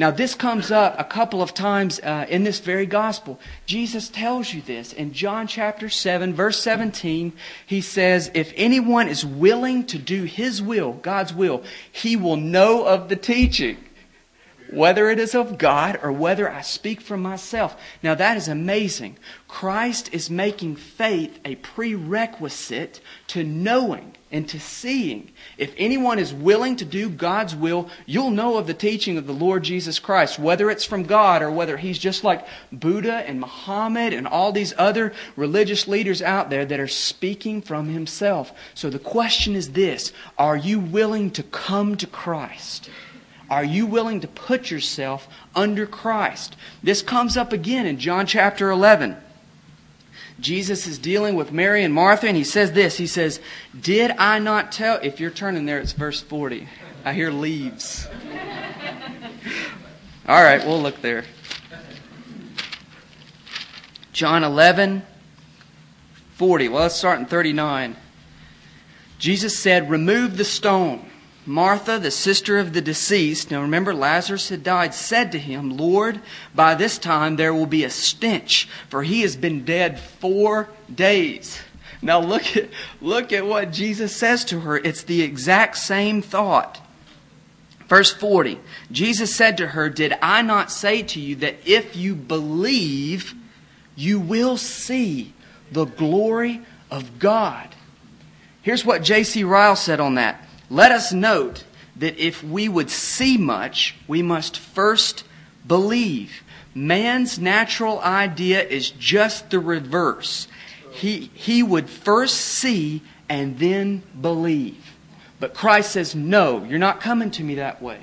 Now, 0.00 0.10
this 0.10 0.34
comes 0.34 0.70
up 0.70 0.98
a 0.98 1.04
couple 1.04 1.42
of 1.42 1.52
times 1.52 2.00
uh, 2.00 2.24
in 2.26 2.42
this 2.42 2.60
very 2.60 2.86
gospel. 2.86 3.38
Jesus 3.66 4.08
tells 4.08 4.54
you 4.54 4.62
this. 4.62 4.94
In 4.94 5.12
John 5.12 5.46
chapter 5.46 5.90
7, 5.90 6.32
verse 6.32 6.58
17, 6.62 7.34
he 7.66 7.82
says, 7.82 8.30
If 8.32 8.50
anyone 8.56 9.08
is 9.08 9.26
willing 9.26 9.84
to 9.88 9.98
do 9.98 10.22
his 10.22 10.62
will, 10.62 10.94
God's 10.94 11.34
will, 11.34 11.62
he 11.92 12.16
will 12.16 12.38
know 12.38 12.86
of 12.86 13.10
the 13.10 13.16
teaching 13.16 13.76
whether 14.70 15.10
it 15.10 15.18
is 15.18 15.34
of 15.34 15.58
God 15.58 16.00
or 16.02 16.10
whether 16.10 16.50
I 16.50 16.62
speak 16.62 17.02
from 17.02 17.20
myself. 17.20 17.78
Now 18.02 18.14
that 18.14 18.38
is 18.38 18.48
amazing. 18.48 19.18
Christ 19.48 20.08
is 20.14 20.30
making 20.30 20.76
faith 20.76 21.38
a 21.44 21.56
prerequisite 21.56 23.02
to 23.26 23.44
knowing 23.44 24.16
and 24.32 24.48
to 24.48 24.60
seeing. 24.60 25.30
If 25.58 25.74
anyone 25.76 26.18
is 26.18 26.32
willing 26.32 26.76
to 26.76 26.84
do 26.84 27.08
God's 27.08 27.54
will, 27.54 27.90
you'll 28.06 28.30
know 28.30 28.56
of 28.56 28.66
the 28.66 28.74
teaching 28.74 29.18
of 29.18 29.26
the 29.26 29.32
Lord 29.32 29.64
Jesus 29.64 29.98
Christ, 29.98 30.38
whether 30.38 30.70
it's 30.70 30.84
from 30.84 31.02
God 31.02 31.42
or 31.42 31.50
whether 31.50 31.76
he's 31.76 31.98
just 31.98 32.22
like 32.22 32.46
Buddha 32.70 33.24
and 33.26 33.40
Muhammad 33.40 34.12
and 34.12 34.28
all 34.28 34.52
these 34.52 34.72
other 34.78 35.12
religious 35.36 35.88
leaders 35.88 36.22
out 36.22 36.48
there 36.48 36.64
that 36.64 36.80
are 36.80 36.88
speaking 36.88 37.60
from 37.60 37.88
himself. 37.88 38.52
So 38.74 38.88
the 38.88 38.98
question 38.98 39.56
is 39.56 39.72
this 39.72 40.12
Are 40.38 40.56
you 40.56 40.78
willing 40.78 41.30
to 41.32 41.42
come 41.42 41.96
to 41.96 42.06
Christ? 42.06 42.88
Are 43.50 43.64
you 43.64 43.84
willing 43.84 44.20
to 44.20 44.28
put 44.28 44.70
yourself 44.70 45.28
under 45.56 45.84
Christ? 45.84 46.56
This 46.84 47.02
comes 47.02 47.36
up 47.36 47.52
again 47.52 47.84
in 47.84 47.98
John 47.98 48.26
chapter 48.26 48.70
11. 48.70 49.16
Jesus 50.40 50.86
is 50.86 50.98
dealing 50.98 51.34
with 51.34 51.52
Mary 51.52 51.84
and 51.84 51.92
Martha, 51.92 52.26
and 52.26 52.36
he 52.36 52.44
says 52.44 52.72
this. 52.72 52.96
He 52.96 53.06
says, 53.06 53.40
Did 53.78 54.12
I 54.12 54.38
not 54.38 54.72
tell? 54.72 54.98
If 55.02 55.20
you're 55.20 55.30
turning 55.30 55.66
there, 55.66 55.78
it's 55.78 55.92
verse 55.92 56.20
40. 56.20 56.66
I 57.04 57.12
hear 57.12 57.30
leaves. 57.30 58.08
All 60.28 60.42
right, 60.42 60.64
we'll 60.64 60.80
look 60.80 61.00
there. 61.02 61.24
John 64.12 64.44
11, 64.44 65.02
40. 66.34 66.68
Well, 66.68 66.82
let's 66.82 66.94
start 66.94 67.20
in 67.20 67.26
39. 67.26 67.96
Jesus 69.18 69.58
said, 69.58 69.90
Remove 69.90 70.36
the 70.36 70.44
stone. 70.44 71.09
Martha, 71.46 71.98
the 71.98 72.10
sister 72.10 72.58
of 72.58 72.72
the 72.72 72.82
deceased, 72.82 73.50
now 73.50 73.62
remember 73.62 73.94
Lazarus 73.94 74.50
had 74.50 74.62
died, 74.62 74.94
said 74.94 75.32
to 75.32 75.38
him, 75.38 75.76
Lord, 75.76 76.20
by 76.54 76.74
this 76.74 76.98
time 76.98 77.36
there 77.36 77.54
will 77.54 77.66
be 77.66 77.82
a 77.82 77.90
stench, 77.90 78.68
for 78.88 79.02
he 79.02 79.22
has 79.22 79.36
been 79.36 79.64
dead 79.64 79.98
four 79.98 80.68
days. 80.94 81.60
Now 82.02 82.20
look 82.20 82.56
at, 82.56 82.68
look 83.00 83.32
at 83.32 83.46
what 83.46 83.72
Jesus 83.72 84.14
says 84.14 84.44
to 84.46 84.60
her. 84.60 84.76
It's 84.76 85.02
the 85.02 85.22
exact 85.22 85.78
same 85.78 86.22
thought. 86.22 86.80
Verse 87.88 88.12
40 88.12 88.60
Jesus 88.92 89.34
said 89.34 89.56
to 89.58 89.68
her, 89.68 89.90
Did 89.90 90.14
I 90.22 90.42
not 90.42 90.70
say 90.70 91.02
to 91.02 91.20
you 91.20 91.36
that 91.36 91.56
if 91.66 91.96
you 91.96 92.14
believe, 92.14 93.34
you 93.96 94.20
will 94.20 94.56
see 94.56 95.34
the 95.72 95.86
glory 95.86 96.62
of 96.90 97.18
God? 97.18 97.74
Here's 98.62 98.84
what 98.84 99.02
J.C. 99.02 99.42
Ryle 99.42 99.76
said 99.76 100.00
on 100.00 100.14
that. 100.14 100.44
Let 100.70 100.92
us 100.92 101.12
note 101.12 101.64
that 101.96 102.16
if 102.18 102.42
we 102.44 102.68
would 102.68 102.90
see 102.90 103.36
much, 103.36 103.96
we 104.06 104.22
must 104.22 104.56
first 104.56 105.24
believe. 105.66 106.42
Man's 106.74 107.38
natural 107.38 108.00
idea 108.00 108.62
is 108.62 108.90
just 108.90 109.50
the 109.50 109.58
reverse. 109.58 110.46
He, 110.92 111.30
he 111.34 111.62
would 111.62 111.90
first 111.90 112.36
see 112.36 113.02
and 113.28 113.58
then 113.58 114.02
believe. 114.20 114.94
But 115.40 115.54
Christ 115.54 115.92
says, 115.92 116.14
No, 116.14 116.64
you're 116.64 116.78
not 116.78 117.00
coming 117.00 117.30
to 117.32 117.42
me 117.42 117.56
that 117.56 117.82
way. 117.82 118.00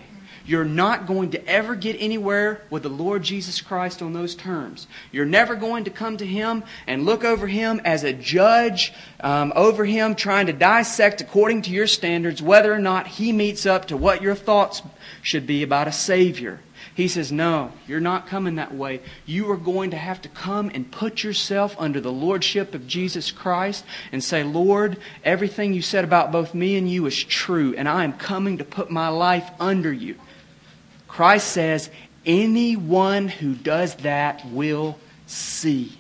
You're 0.48 0.64
not 0.64 1.08
going 1.08 1.32
to 1.32 1.46
ever 1.46 1.76
get 1.76 1.98
anywhere 2.00 2.62
with 2.70 2.84
the 2.84 2.90
Lord 2.90 3.22
Jesus 3.22 3.60
Christ 3.60 4.02
on 4.02 4.14
those 4.14 4.34
terms. 4.34 4.88
You're 5.12 5.26
never 5.26 5.56
going 5.56 5.84
to 5.84 5.92
come 5.92 6.16
to 6.18 6.26
Him 6.26 6.64
and 6.88 7.06
look 7.06 7.26
over 7.26 7.48
Him 7.48 7.82
as 7.84 8.06
a 8.06 8.14
judge 8.14 8.94
um, 9.20 9.52
over 9.58 9.84
Him, 9.84 10.16
trying 10.16 10.48
to 10.48 10.54
dissect 10.54 11.20
according 11.20 11.64
to 11.64 11.72
your 11.72 11.86
standards 11.86 12.42
whether 12.42 12.74
or 12.74 12.80
not 12.80 13.08
He 13.08 13.34
meets 13.34 13.66
up 13.66 13.88
to 13.88 13.98
what 13.98 14.22
your 14.22 14.36
thoughts 14.36 14.82
should 15.22 15.46
be 15.46 15.64
about 15.64 15.90
a 15.90 15.92
Savior. 15.92 16.62
He 16.96 17.10
says, 17.10 17.32
No, 17.32 17.74
you're 17.86 18.00
not 18.00 18.26
coming 18.26 18.56
that 18.56 18.74
way. 18.74 19.02
You 19.26 19.52
are 19.52 19.58
going 19.58 19.92
to 19.92 19.98
have 19.98 20.22
to 20.22 20.30
come 20.30 20.72
and 20.74 20.90
put 20.90 21.24
yourself 21.24 21.76
under 21.78 22.02
the 22.02 22.12
Lordship 22.12 22.74
of 22.74 22.88
Jesus 22.88 23.32
Christ 23.32 23.86
and 24.12 24.24
say, 24.24 24.44
Lord, 24.44 24.98
everything 25.24 25.74
you 25.74 25.84
said 25.84 26.06
about 26.06 26.32
both 26.32 26.56
me 26.56 26.78
and 26.78 26.90
you 26.90 27.06
is 27.06 27.22
true, 27.22 27.76
and 27.78 27.88
I 27.88 28.06
am 28.06 28.14
coming 28.14 28.58
to 28.60 28.64
put 28.64 28.90
my 28.90 29.10
life 29.10 29.48
under 29.60 29.92
you. 29.92 30.16
Christ 31.18 31.48
says, 31.48 31.90
anyone 32.28 33.28
who 33.28 33.56
does 33.56 33.96
that 33.96 34.46
will 34.52 35.00
see. 35.26 35.98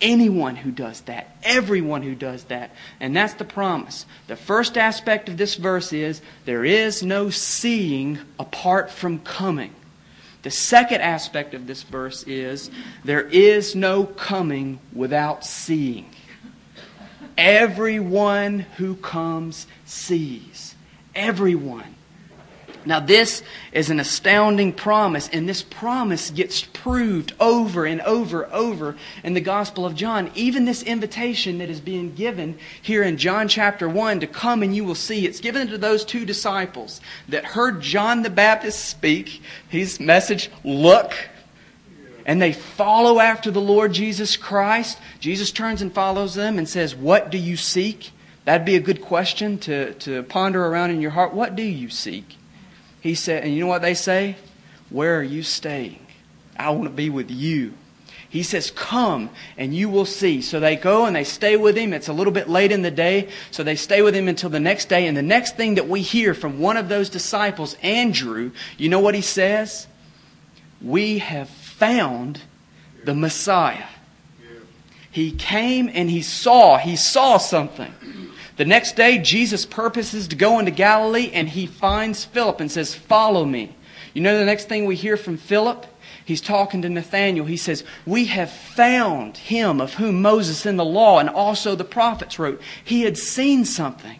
Anyone 0.00 0.54
who 0.54 0.70
does 0.70 1.00
that. 1.00 1.36
Everyone 1.42 2.02
who 2.02 2.14
does 2.14 2.44
that. 2.44 2.70
And 3.00 3.16
that's 3.16 3.34
the 3.34 3.44
promise. 3.44 4.06
The 4.28 4.36
first 4.36 4.78
aspect 4.78 5.28
of 5.28 5.38
this 5.38 5.56
verse 5.56 5.92
is 5.92 6.22
there 6.44 6.64
is 6.64 7.02
no 7.02 7.30
seeing 7.30 8.20
apart 8.38 8.92
from 8.92 9.18
coming. 9.18 9.74
The 10.42 10.52
second 10.52 11.00
aspect 11.00 11.52
of 11.52 11.66
this 11.66 11.82
verse 11.82 12.22
is 12.22 12.70
there 13.04 13.26
is 13.26 13.74
no 13.74 14.04
coming 14.04 14.78
without 14.92 15.44
seeing. 15.44 16.08
Everyone 17.36 18.60
who 18.76 18.94
comes 18.94 19.66
sees. 19.84 20.76
Everyone. 21.12 21.96
Now, 22.84 23.00
this 23.00 23.42
is 23.72 23.90
an 23.90 24.00
astounding 24.00 24.72
promise, 24.72 25.28
and 25.32 25.48
this 25.48 25.62
promise 25.62 26.30
gets 26.30 26.62
proved 26.62 27.32
over 27.38 27.84
and 27.84 28.00
over 28.02 28.42
and 28.42 28.52
over 28.52 28.96
in 29.22 29.34
the 29.34 29.40
Gospel 29.40 29.86
of 29.86 29.94
John. 29.94 30.30
Even 30.34 30.64
this 30.64 30.82
invitation 30.82 31.58
that 31.58 31.70
is 31.70 31.80
being 31.80 32.14
given 32.14 32.58
here 32.80 33.02
in 33.02 33.16
John 33.16 33.48
chapter 33.48 33.88
1 33.88 34.20
to 34.20 34.26
come 34.26 34.62
and 34.62 34.74
you 34.74 34.84
will 34.84 34.94
see, 34.94 35.26
it's 35.26 35.40
given 35.40 35.68
to 35.68 35.78
those 35.78 36.04
two 36.04 36.24
disciples 36.24 37.00
that 37.28 37.44
heard 37.44 37.80
John 37.80 38.22
the 38.22 38.30
Baptist 38.30 38.84
speak 38.84 39.42
his 39.68 40.00
message, 40.00 40.50
Look, 40.64 41.12
and 42.26 42.40
they 42.40 42.52
follow 42.52 43.20
after 43.20 43.50
the 43.50 43.60
Lord 43.60 43.92
Jesus 43.92 44.36
Christ. 44.36 44.98
Jesus 45.20 45.50
turns 45.50 45.82
and 45.82 45.92
follows 45.92 46.34
them 46.34 46.58
and 46.58 46.68
says, 46.68 46.94
What 46.94 47.30
do 47.30 47.38
you 47.38 47.56
seek? 47.56 48.10
That'd 48.44 48.64
be 48.64 48.76
a 48.76 48.80
good 48.80 49.02
question 49.02 49.58
to, 49.58 49.94
to 49.94 50.24
ponder 50.24 50.64
around 50.66 50.90
in 50.90 51.00
your 51.00 51.12
heart. 51.12 51.32
What 51.32 51.54
do 51.54 51.62
you 51.62 51.88
seek? 51.88 52.36
He 53.02 53.16
said, 53.16 53.42
and 53.42 53.52
you 53.52 53.60
know 53.60 53.66
what 53.66 53.82
they 53.82 53.94
say? 53.94 54.36
Where 54.88 55.18
are 55.18 55.24
you 55.24 55.42
staying? 55.42 56.06
I 56.56 56.70
want 56.70 56.84
to 56.84 56.90
be 56.90 57.10
with 57.10 57.30
you. 57.30 57.74
He 58.28 58.44
says, 58.44 58.70
Come 58.70 59.28
and 59.58 59.74
you 59.74 59.88
will 59.88 60.06
see. 60.06 60.40
So 60.40 60.60
they 60.60 60.76
go 60.76 61.04
and 61.04 61.16
they 61.16 61.24
stay 61.24 61.56
with 61.56 61.76
him. 61.76 61.92
It's 61.92 62.08
a 62.08 62.12
little 62.12 62.32
bit 62.32 62.48
late 62.48 62.70
in 62.70 62.82
the 62.82 62.90
day, 62.90 63.28
so 63.50 63.62
they 63.62 63.74
stay 63.74 64.02
with 64.02 64.14
him 64.14 64.28
until 64.28 64.50
the 64.50 64.60
next 64.60 64.88
day. 64.88 65.06
And 65.06 65.16
the 65.16 65.20
next 65.20 65.56
thing 65.56 65.74
that 65.74 65.88
we 65.88 66.00
hear 66.00 66.32
from 66.32 66.60
one 66.60 66.76
of 66.76 66.88
those 66.88 67.10
disciples, 67.10 67.76
Andrew, 67.82 68.52
you 68.78 68.88
know 68.88 69.00
what 69.00 69.14
he 69.16 69.20
says? 69.20 69.86
We 70.80 71.18
have 71.18 71.48
found 71.50 72.40
the 73.04 73.14
Messiah. 73.14 73.86
He 75.10 75.32
came 75.32 75.90
and 75.92 76.08
he 76.08 76.22
saw, 76.22 76.78
he 76.78 76.96
saw 76.96 77.36
something. 77.36 77.92
The 78.56 78.64
next 78.64 78.96
day, 78.96 79.18
Jesus 79.18 79.64
purposes 79.64 80.28
to 80.28 80.36
go 80.36 80.58
into 80.58 80.70
Galilee 80.70 81.30
and 81.32 81.48
he 81.48 81.66
finds 81.66 82.24
Philip 82.24 82.60
and 82.60 82.70
says, 82.70 82.94
Follow 82.94 83.44
me. 83.44 83.74
You 84.14 84.20
know 84.20 84.38
the 84.38 84.44
next 84.44 84.68
thing 84.68 84.84
we 84.84 84.96
hear 84.96 85.16
from 85.16 85.36
Philip? 85.36 85.86
He's 86.24 86.40
talking 86.40 86.82
to 86.82 86.88
Nathanael. 86.88 87.46
He 87.46 87.56
says, 87.56 87.82
We 88.06 88.26
have 88.26 88.50
found 88.50 89.36
him 89.36 89.80
of 89.80 89.94
whom 89.94 90.22
Moses 90.22 90.66
in 90.66 90.76
the 90.76 90.84
law 90.84 91.18
and 91.18 91.28
also 91.28 91.74
the 91.74 91.84
prophets 91.84 92.38
wrote. 92.38 92.60
He 92.84 93.02
had 93.02 93.16
seen 93.16 93.64
something. 93.64 94.18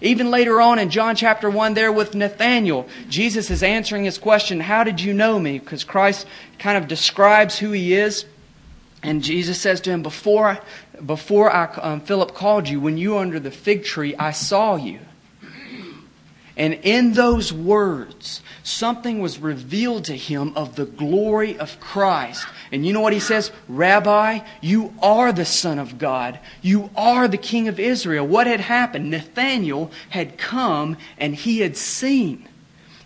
Even 0.00 0.30
later 0.30 0.60
on 0.60 0.78
in 0.78 0.90
John 0.90 1.16
chapter 1.16 1.50
1, 1.50 1.74
there 1.74 1.92
with 1.92 2.14
Nathanael, 2.14 2.88
Jesus 3.08 3.50
is 3.50 3.62
answering 3.62 4.04
his 4.04 4.18
question, 4.18 4.60
How 4.60 4.84
did 4.84 5.00
you 5.00 5.12
know 5.12 5.38
me? 5.38 5.58
Because 5.58 5.84
Christ 5.84 6.26
kind 6.58 6.78
of 6.78 6.88
describes 6.88 7.58
who 7.58 7.72
he 7.72 7.94
is. 7.94 8.24
And 9.02 9.22
Jesus 9.22 9.60
says 9.60 9.80
to 9.82 9.90
him, 9.90 10.02
Before, 10.02 10.58
before 11.04 11.52
I, 11.52 11.66
um, 11.76 12.00
Philip 12.00 12.34
called 12.34 12.68
you, 12.68 12.80
when 12.80 12.98
you 12.98 13.12
were 13.12 13.20
under 13.20 13.38
the 13.38 13.50
fig 13.50 13.84
tree, 13.84 14.14
I 14.16 14.32
saw 14.32 14.76
you. 14.76 14.98
And 16.56 16.74
in 16.82 17.12
those 17.12 17.52
words, 17.52 18.42
something 18.64 19.20
was 19.20 19.38
revealed 19.38 20.06
to 20.06 20.16
him 20.16 20.52
of 20.56 20.74
the 20.74 20.86
glory 20.86 21.56
of 21.56 21.78
Christ. 21.78 22.48
And 22.72 22.84
you 22.84 22.92
know 22.92 23.00
what 23.00 23.12
he 23.12 23.20
says? 23.20 23.52
Rabbi, 23.68 24.40
you 24.60 24.92
are 25.00 25.32
the 25.32 25.44
Son 25.44 25.78
of 25.78 25.98
God. 25.98 26.40
You 26.60 26.90
are 26.96 27.28
the 27.28 27.38
King 27.38 27.68
of 27.68 27.78
Israel. 27.78 28.26
What 28.26 28.48
had 28.48 28.58
happened? 28.58 29.08
Nathanael 29.08 29.92
had 30.10 30.36
come 30.36 30.96
and 31.16 31.36
he 31.36 31.60
had 31.60 31.76
seen. 31.76 32.48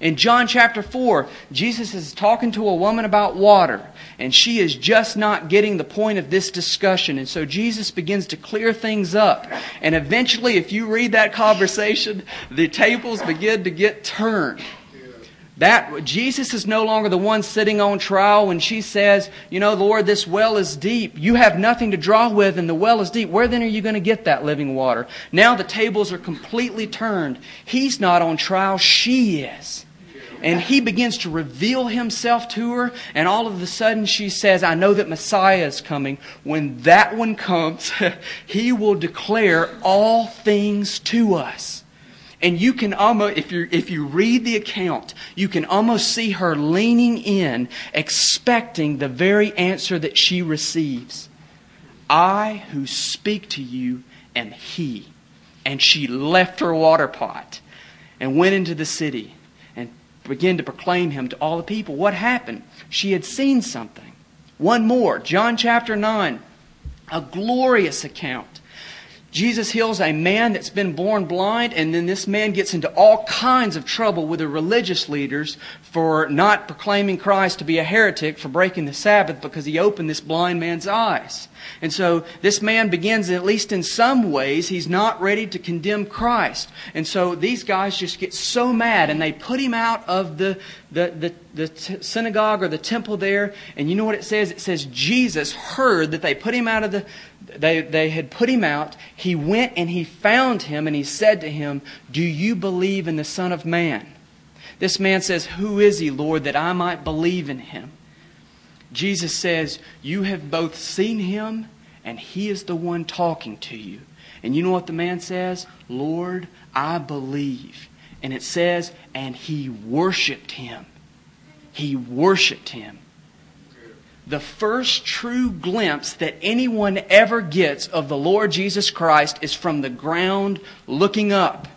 In 0.03 0.17
John 0.17 0.49
chapter 0.49 0.83
4, 0.83 1.29
Jesus 1.53 1.95
is 1.95 2.13
talking 2.13 2.51
to 2.53 2.69
a 2.69 2.75
woman 2.75 3.05
about 3.05 3.37
water, 3.37 3.87
and 4.19 4.35
she 4.35 4.59
is 4.59 4.75
just 4.75 5.17
not 5.17 5.49
getting 5.49 5.77
the 5.77 5.85
point 5.85 6.19
of 6.19 6.29
this 6.29 6.51
discussion. 6.51 7.19
And 7.19 7.29
so 7.29 7.45
Jesus 7.45 7.93
begins 7.93 8.27
to 8.27 8.37
clear 8.37 8.73
things 8.73 9.15
up. 9.15 9.47
And 9.81 9.95
eventually, 9.95 10.57
if 10.57 10.73
you 10.73 10.87
read 10.87 11.13
that 11.13 11.33
conversation, 11.33 12.25
the 12.51 12.67
tables 12.67 13.23
begin 13.23 13.63
to 13.63 13.71
get 13.71 14.03
turned. 14.03 14.61
That 15.59 16.03
Jesus 16.03 16.53
is 16.53 16.67
no 16.67 16.85
longer 16.85 17.09
the 17.09 17.17
one 17.17 17.45
sitting 17.45 17.81
on 17.81 18.01
trial 18.01 18.49
when 18.49 18.59
she 18.59 18.81
says, 18.81 19.31
"You 19.51 19.61
know, 19.61 19.75
Lord, 19.75 20.07
this 20.07 20.27
well 20.27 20.57
is 20.57 20.75
deep. 20.75 21.15
You 21.17 21.37
have 21.37 21.61
nothing 21.61 21.93
to 21.93 21.97
draw 21.97 22.29
with, 22.29 22.59
and 22.59 22.69
the 22.69 22.75
well 22.75 23.01
is 23.01 23.11
deep. 23.11 23.29
Where 23.29 23.47
then 23.47 23.63
are 23.63 23.67
you 23.67 23.83
going 23.83 23.95
to 23.95 24.01
get 24.01 24.25
that 24.25 24.45
living 24.45 24.75
water?" 24.75 25.07
Now 25.31 25.55
the 25.55 25.63
tables 25.63 26.13
are 26.13 26.19
completely 26.19 26.89
turned. 26.89 27.39
He's 27.65 28.01
not 28.01 28.21
on 28.23 28.37
trial; 28.37 28.79
she 28.79 29.43
is 29.43 29.85
and 30.43 30.61
he 30.61 30.81
begins 30.81 31.19
to 31.19 31.31
reveal 31.31 31.87
himself 31.87 32.49
to 32.49 32.73
her, 32.75 32.93
and 33.15 33.29
all 33.29 33.47
of 33.47 33.63
a 33.63 33.67
sudden 33.67 34.07
she 34.07 34.29
says, 34.29 34.63
I 34.63 34.75
know 34.75 34.93
that 34.95 35.09
Messiah 35.09 35.67
is 35.67 35.81
coming. 35.81 36.19
When 36.43 36.79
that 36.83 37.17
one 37.17 37.37
comes, 37.37 37.93
he 38.47 38.73
will 38.73 38.95
declare 38.95 39.71
all 39.83 40.27
things 40.27 40.99
to 41.01 41.35
us. 41.35 41.85
And 42.43 42.61
you 42.61 42.73
can 42.73 42.93
almost, 42.93 43.39
if 43.39 43.53
you, 43.53 43.69
if 43.71 43.89
you 43.89 44.05
read 44.05 44.45
the 44.45 44.57
account, 44.57 45.15
you 45.37 45.49
can 45.49 45.65
almost 45.65 46.09
see 46.09 46.33
her 46.33 46.57
leaning 46.57 47.19
in, 47.19 47.69
expecting 47.95 48.99
the 48.99 49.09
very 49.09 49.57
answer 49.57 49.97
that 50.01 50.19
she 50.19 50.43
receives. 50.43 51.29
I 52.11 52.65
who 52.73 52.87
speak 52.89 53.49
to 53.51 53.63
you 53.63 54.03
am 54.35 54.51
he. 54.51 55.13
And 55.65 55.81
she 55.81 56.09
left 56.09 56.59
her 56.59 56.75
water 56.75 57.07
pot 57.07 57.61
and 58.19 58.37
went 58.37 58.55
into 58.57 58.75
the 58.75 58.85
city 58.85 59.37
begin 60.29 60.57
to 60.57 60.63
proclaim 60.63 61.11
him 61.11 61.29
to 61.29 61.37
all 61.37 61.57
the 61.57 61.63
people. 61.63 61.97
What 61.97 62.15
happened? 62.15 62.63
She 62.89 63.13
had 63.13 63.25
seen 63.25 63.63
something. 63.63 64.13
One 64.59 64.87
more, 64.87 65.19
John 65.19 65.57
chapter 65.57 65.97
9, 65.97 66.41
a 67.11 67.21
glorious 67.21 68.05
account. 68.05 68.52
Jesus 69.33 69.71
heals 69.71 69.99
a 69.99 70.13
man 70.13 70.53
that's 70.53 70.69
been 70.69 70.93
born 70.93 71.25
blind, 71.25 71.73
and 71.73 71.95
then 71.95 72.05
this 72.05 72.27
man 72.27 72.53
gets 72.53 72.75
into 72.75 72.93
all 72.93 73.25
kinds 73.25 73.77
of 73.77 73.87
trouble 73.87 74.27
with 74.27 74.41
the 74.41 74.47
religious 74.47 75.09
leaders 75.09 75.57
for 75.81 76.29
not 76.29 76.69
proclaiming 76.69 77.17
Christ 77.17 77.59
to 77.59 77.65
be 77.65 77.79
a 77.79 77.85
heretic, 77.85 78.39
for 78.39 78.49
breaking 78.49 78.85
the 78.85 78.93
Sabbath, 78.93 79.41
because 79.41 79.65
he 79.65 79.79
opened 79.79 80.11
this 80.11 80.21
blind 80.21 80.61
man's 80.61 80.87
eyes. 80.87 81.49
And 81.81 81.91
so 81.91 82.27
this 82.43 82.61
man 82.61 82.91
begins, 82.91 83.31
at 83.31 83.43
least 83.43 83.73
in 83.73 83.83
some 83.83 84.31
ways, 84.31 84.69
he's 84.69 84.87
not 84.87 85.19
ready 85.19 85.47
to 85.47 85.59
condemn 85.59 86.05
Christ. 86.05 86.69
And 86.93 87.07
so 87.07 87.35
these 87.35 87.65
guys 87.65 87.97
just 87.97 88.19
get 88.19 88.35
so 88.35 88.71
mad, 88.71 89.09
and 89.09 89.21
they 89.21 89.33
put 89.33 89.59
him 89.59 89.73
out 89.73 90.07
of 90.07 90.37
the, 90.37 90.59
the, 90.93 91.35
the, 91.55 91.67
the 91.67 92.03
synagogue 92.03 92.63
or 92.63 92.69
the 92.69 92.79
temple 92.79 93.17
there. 93.17 93.55
And 93.77 93.89
you 93.89 93.97
know 93.97 94.05
what 94.05 94.15
it 94.15 94.25
says? 94.25 94.51
It 94.51 94.61
says 94.61 94.85
Jesus 94.87 95.53
heard 95.53 96.11
that 96.11 96.23
they 96.23 96.35
put 96.35 96.55
him 96.55 96.69
out 96.69 96.85
of 96.85 96.93
the 96.93 97.07
they, 97.59 97.83
they 97.83 98.11
had 98.11 98.31
put 98.31 98.49
him 98.49 98.65
out. 98.65 98.97
He 99.15 99.35
went 99.35 99.73
and 99.77 99.91
he 99.91 100.05
found 100.05 100.63
him 100.63 100.87
and 100.87 100.95
he 100.95 101.03
said 101.03 101.41
to 101.41 101.51
him, 101.51 101.83
Do 102.11 102.23
you 102.23 102.55
believe 102.55 103.09
in 103.09 103.17
the 103.17 103.25
Son 103.25 103.53
of 103.53 103.65
Man? 103.65 104.07
This 104.79 104.99
man 104.99 105.23
says, 105.23 105.47
Who 105.47 105.79
is 105.79 105.99
he, 105.99 106.11
Lord, 106.11 106.45
that 106.45 106.57
I 106.57 106.73
might 106.73 107.05
believe 107.05 107.51
in 107.51 107.59
him? 107.59 107.93
Jesus 108.93 109.35
says, 109.35 109.79
You 110.03 110.23
have 110.23 110.51
both 110.51 110.77
seen 110.77 111.19
him 111.19 111.69
and 112.05 112.19
he 112.19 112.49
is 112.49 112.65
the 112.65 112.77
one 112.77 113.05
talking 113.05 113.57
to 113.59 113.77
you. 113.77 114.01
And 114.43 114.57
you 114.57 114.63
know 114.63 114.71
what 114.71 114.87
the 114.87 114.93
man 114.93 115.21
says? 115.21 115.67
Lord, 115.89 116.49
I 116.75 116.99
believe. 116.99 117.89
And 118.23 118.33
it 118.33 118.43
says, 118.43 118.93
And 119.15 119.35
he 119.35 119.69
worshiped 119.69 120.53
him. 120.53 120.87
He 121.73 121.97
worshiped 121.97 122.71
him 122.71 122.99
the 124.27 124.41
first 124.41 125.05
true 125.05 125.51
glimpse 125.51 126.13
that 126.15 126.37
anyone 126.43 126.99
ever 127.11 127.41
gets 127.41 127.89
of 127.89 128.09
the 128.09 128.17
Lord 128.17 128.53
Jesus 128.53 128.91
Christ 128.91 129.39
is 129.43 129.53
from 129.53 129.81
the 129.81 129.91
ground 129.91 130.61
looking 130.87 131.33
up. 131.33 131.69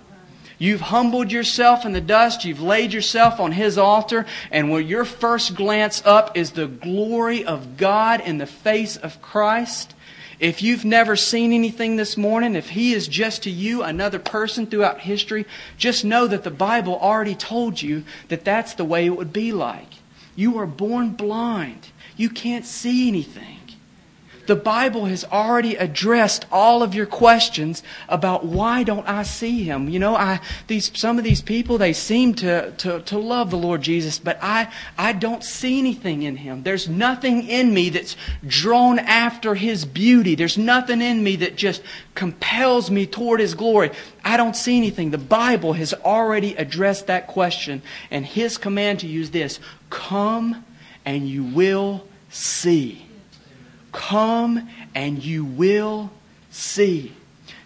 You've 0.57 0.81
humbled 0.81 1.31
yourself 1.31 1.85
in 1.85 1.91
the 1.91 1.99
dust. 1.99 2.45
You've 2.45 2.61
laid 2.61 2.93
yourself 2.93 3.39
on 3.39 3.51
His 3.51 3.77
altar. 3.77 4.25
And 4.51 4.71
where 4.71 4.79
your 4.79 5.03
first 5.03 5.55
glance 5.55 6.01
up 6.05 6.37
is 6.37 6.51
the 6.51 6.67
glory 6.67 7.43
of 7.43 7.75
God 7.75 8.21
in 8.21 8.37
the 8.37 8.45
face 8.45 8.95
of 8.95 9.21
Christ. 9.21 9.93
If 10.39 10.61
you've 10.61 10.85
never 10.85 11.15
seen 11.15 11.53
anything 11.53 11.95
this 11.95 12.17
morning, 12.17 12.55
if 12.55 12.69
He 12.69 12.93
is 12.93 13.07
just 13.07 13.43
to 13.43 13.49
you 13.49 13.83
another 13.83 14.19
person 14.19 14.67
throughout 14.67 15.01
history, 15.01 15.45
just 15.77 16.03
know 16.03 16.27
that 16.27 16.43
the 16.43 16.51
Bible 16.51 16.97
already 16.99 17.35
told 17.35 17.81
you 17.81 18.03
that 18.27 18.43
that's 18.43 18.73
the 18.73 18.85
way 18.85 19.05
it 19.05 19.15
would 19.17 19.31
be 19.31 19.51
like. 19.51 19.93
You 20.35 20.57
are 20.59 20.65
born 20.65 21.11
blind. 21.11 21.87
You 22.17 22.29
can't 22.29 22.65
see 22.65 23.07
anything. 23.07 23.54
The 24.47 24.55
Bible 24.55 25.05
has 25.05 25.25
already 25.25 25.75
addressed 25.75 26.45
all 26.51 26.83
of 26.83 26.93
your 26.93 27.05
questions 27.05 27.83
about 28.07 28.45
why 28.45 28.83
don't 28.83 29.07
I 29.07 29.23
see 29.23 29.63
him? 29.63 29.89
You 29.89 29.99
know, 29.99 30.15
I 30.15 30.39
these 30.67 30.91
some 30.97 31.17
of 31.17 31.23
these 31.23 31.41
people 31.41 31.77
they 31.77 31.93
seem 31.93 32.33
to, 32.35 32.71
to, 32.71 33.01
to 33.01 33.17
love 33.17 33.49
the 33.49 33.57
Lord 33.57 33.81
Jesus, 33.81 34.19
but 34.19 34.37
I 34.41 34.71
I 34.97 35.13
don't 35.13 35.43
see 35.43 35.79
anything 35.79 36.23
in 36.23 36.37
him. 36.37 36.63
There's 36.63 36.87
nothing 36.87 37.47
in 37.47 37.73
me 37.73 37.89
that's 37.89 38.15
drawn 38.45 38.99
after 38.99 39.55
his 39.55 39.85
beauty. 39.85 40.35
There's 40.35 40.57
nothing 40.57 41.01
in 41.01 41.23
me 41.23 41.35
that 41.37 41.55
just 41.55 41.81
compels 42.13 42.91
me 42.91 43.05
toward 43.05 43.39
his 43.39 43.53
glory. 43.53 43.91
I 44.23 44.37
don't 44.37 44.55
see 44.55 44.77
anything. 44.77 45.11
The 45.11 45.17
Bible 45.17 45.73
has 45.73 45.93
already 45.93 46.55
addressed 46.55 47.07
that 47.07 47.27
question, 47.27 47.81
and 48.11 48.25
his 48.25 48.57
command 48.57 48.99
to 48.99 49.07
use 49.07 49.31
this 49.31 49.59
come 49.89 50.65
and 51.05 51.29
you 51.29 51.43
will 51.43 52.05
see. 52.29 53.04
Come 53.95 54.69
and 54.93 55.23
you 55.23 55.45
will 55.45 56.11
see. 56.51 57.13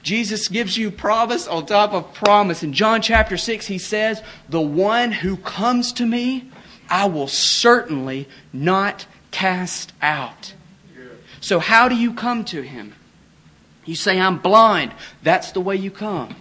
Jesus 0.03 0.47
gives 0.47 0.77
you 0.77 0.91
promise 0.91 1.47
on 1.47 1.65
top 1.65 1.91
of 1.91 2.13
promise. 2.13 2.61
In 2.61 2.71
John 2.71 3.01
chapter 3.01 3.35
6, 3.35 3.65
he 3.65 3.79
says, 3.79 4.21
The 4.47 4.61
one 4.61 5.11
who 5.11 5.37
comes 5.37 5.91
to 5.93 6.05
me, 6.05 6.49
I 6.87 7.07
will 7.07 7.27
certainly 7.27 8.27
not 8.53 9.07
cast 9.31 9.91
out. 10.03 10.53
So, 11.41 11.59
how 11.59 11.89
do 11.89 11.95
you 11.95 12.13
come 12.13 12.45
to 12.45 12.61
him? 12.61 12.93
You 13.85 13.95
say, 13.95 14.19
I'm 14.19 14.37
blind. 14.37 14.91
That's 15.23 15.51
the 15.51 15.61
way 15.61 15.75
you 15.77 15.89
come. 15.89 16.35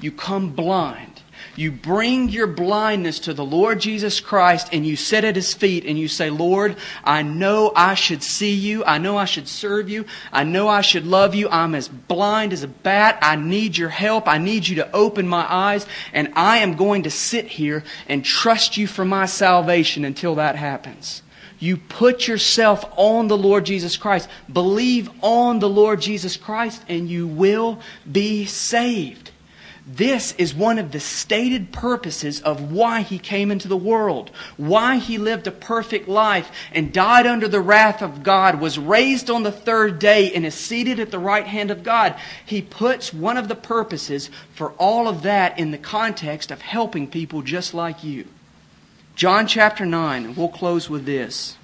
You 0.00 0.10
come 0.10 0.50
blind. 0.50 1.09
You 1.56 1.72
bring 1.72 2.28
your 2.28 2.46
blindness 2.46 3.18
to 3.20 3.34
the 3.34 3.44
Lord 3.44 3.80
Jesus 3.80 4.20
Christ 4.20 4.68
and 4.72 4.86
you 4.86 4.96
sit 4.96 5.24
at 5.24 5.36
His 5.36 5.52
feet 5.52 5.84
and 5.84 5.98
you 5.98 6.08
say, 6.08 6.30
Lord, 6.30 6.76
I 7.04 7.22
know 7.22 7.72
I 7.74 7.94
should 7.94 8.22
see 8.22 8.54
you. 8.54 8.84
I 8.84 8.98
know 8.98 9.16
I 9.16 9.24
should 9.24 9.48
serve 9.48 9.88
you. 9.88 10.04
I 10.32 10.44
know 10.44 10.68
I 10.68 10.80
should 10.80 11.06
love 11.06 11.34
you. 11.34 11.48
I'm 11.48 11.74
as 11.74 11.88
blind 11.88 12.52
as 12.52 12.62
a 12.62 12.68
bat. 12.68 13.18
I 13.22 13.36
need 13.36 13.76
your 13.76 13.88
help. 13.88 14.28
I 14.28 14.38
need 14.38 14.68
you 14.68 14.76
to 14.76 14.92
open 14.92 15.28
my 15.28 15.46
eyes. 15.48 15.86
And 16.12 16.32
I 16.34 16.58
am 16.58 16.76
going 16.76 17.02
to 17.04 17.10
sit 17.10 17.46
here 17.46 17.84
and 18.08 18.24
trust 18.24 18.76
you 18.76 18.86
for 18.86 19.04
my 19.04 19.26
salvation 19.26 20.04
until 20.04 20.36
that 20.36 20.56
happens. 20.56 21.22
You 21.60 21.76
put 21.76 22.26
yourself 22.26 22.84
on 22.96 23.28
the 23.28 23.36
Lord 23.36 23.66
Jesus 23.66 23.98
Christ. 23.98 24.28
Believe 24.50 25.10
on 25.22 25.58
the 25.58 25.68
Lord 25.68 26.00
Jesus 26.00 26.36
Christ 26.36 26.82
and 26.88 27.08
you 27.08 27.26
will 27.26 27.80
be 28.10 28.46
saved. 28.46 29.29
This 29.92 30.34
is 30.38 30.54
one 30.54 30.78
of 30.78 30.92
the 30.92 31.00
stated 31.00 31.72
purposes 31.72 32.40
of 32.42 32.70
why 32.70 33.00
he 33.00 33.18
came 33.18 33.50
into 33.50 33.66
the 33.66 33.76
world, 33.76 34.30
why 34.56 34.98
he 34.98 35.18
lived 35.18 35.48
a 35.48 35.50
perfect 35.50 36.06
life 36.06 36.52
and 36.70 36.92
died 36.92 37.26
under 37.26 37.48
the 37.48 37.60
wrath 37.60 38.00
of 38.00 38.22
God, 38.22 38.60
was 38.60 38.78
raised 38.78 39.30
on 39.30 39.42
the 39.42 39.50
third 39.50 39.98
day, 39.98 40.32
and 40.32 40.46
is 40.46 40.54
seated 40.54 41.00
at 41.00 41.10
the 41.10 41.18
right 41.18 41.46
hand 41.46 41.72
of 41.72 41.82
God. 41.82 42.14
He 42.46 42.62
puts 42.62 43.12
one 43.12 43.36
of 43.36 43.48
the 43.48 43.56
purposes 43.56 44.30
for 44.54 44.70
all 44.72 45.08
of 45.08 45.22
that 45.22 45.58
in 45.58 45.72
the 45.72 45.78
context 45.78 46.52
of 46.52 46.60
helping 46.60 47.08
people 47.08 47.42
just 47.42 47.74
like 47.74 48.04
you. 48.04 48.28
John 49.16 49.48
chapter 49.48 49.84
9, 49.84 50.24
and 50.24 50.36
we'll 50.36 50.48
close 50.48 50.88
with 50.88 51.04
this. 51.04 51.56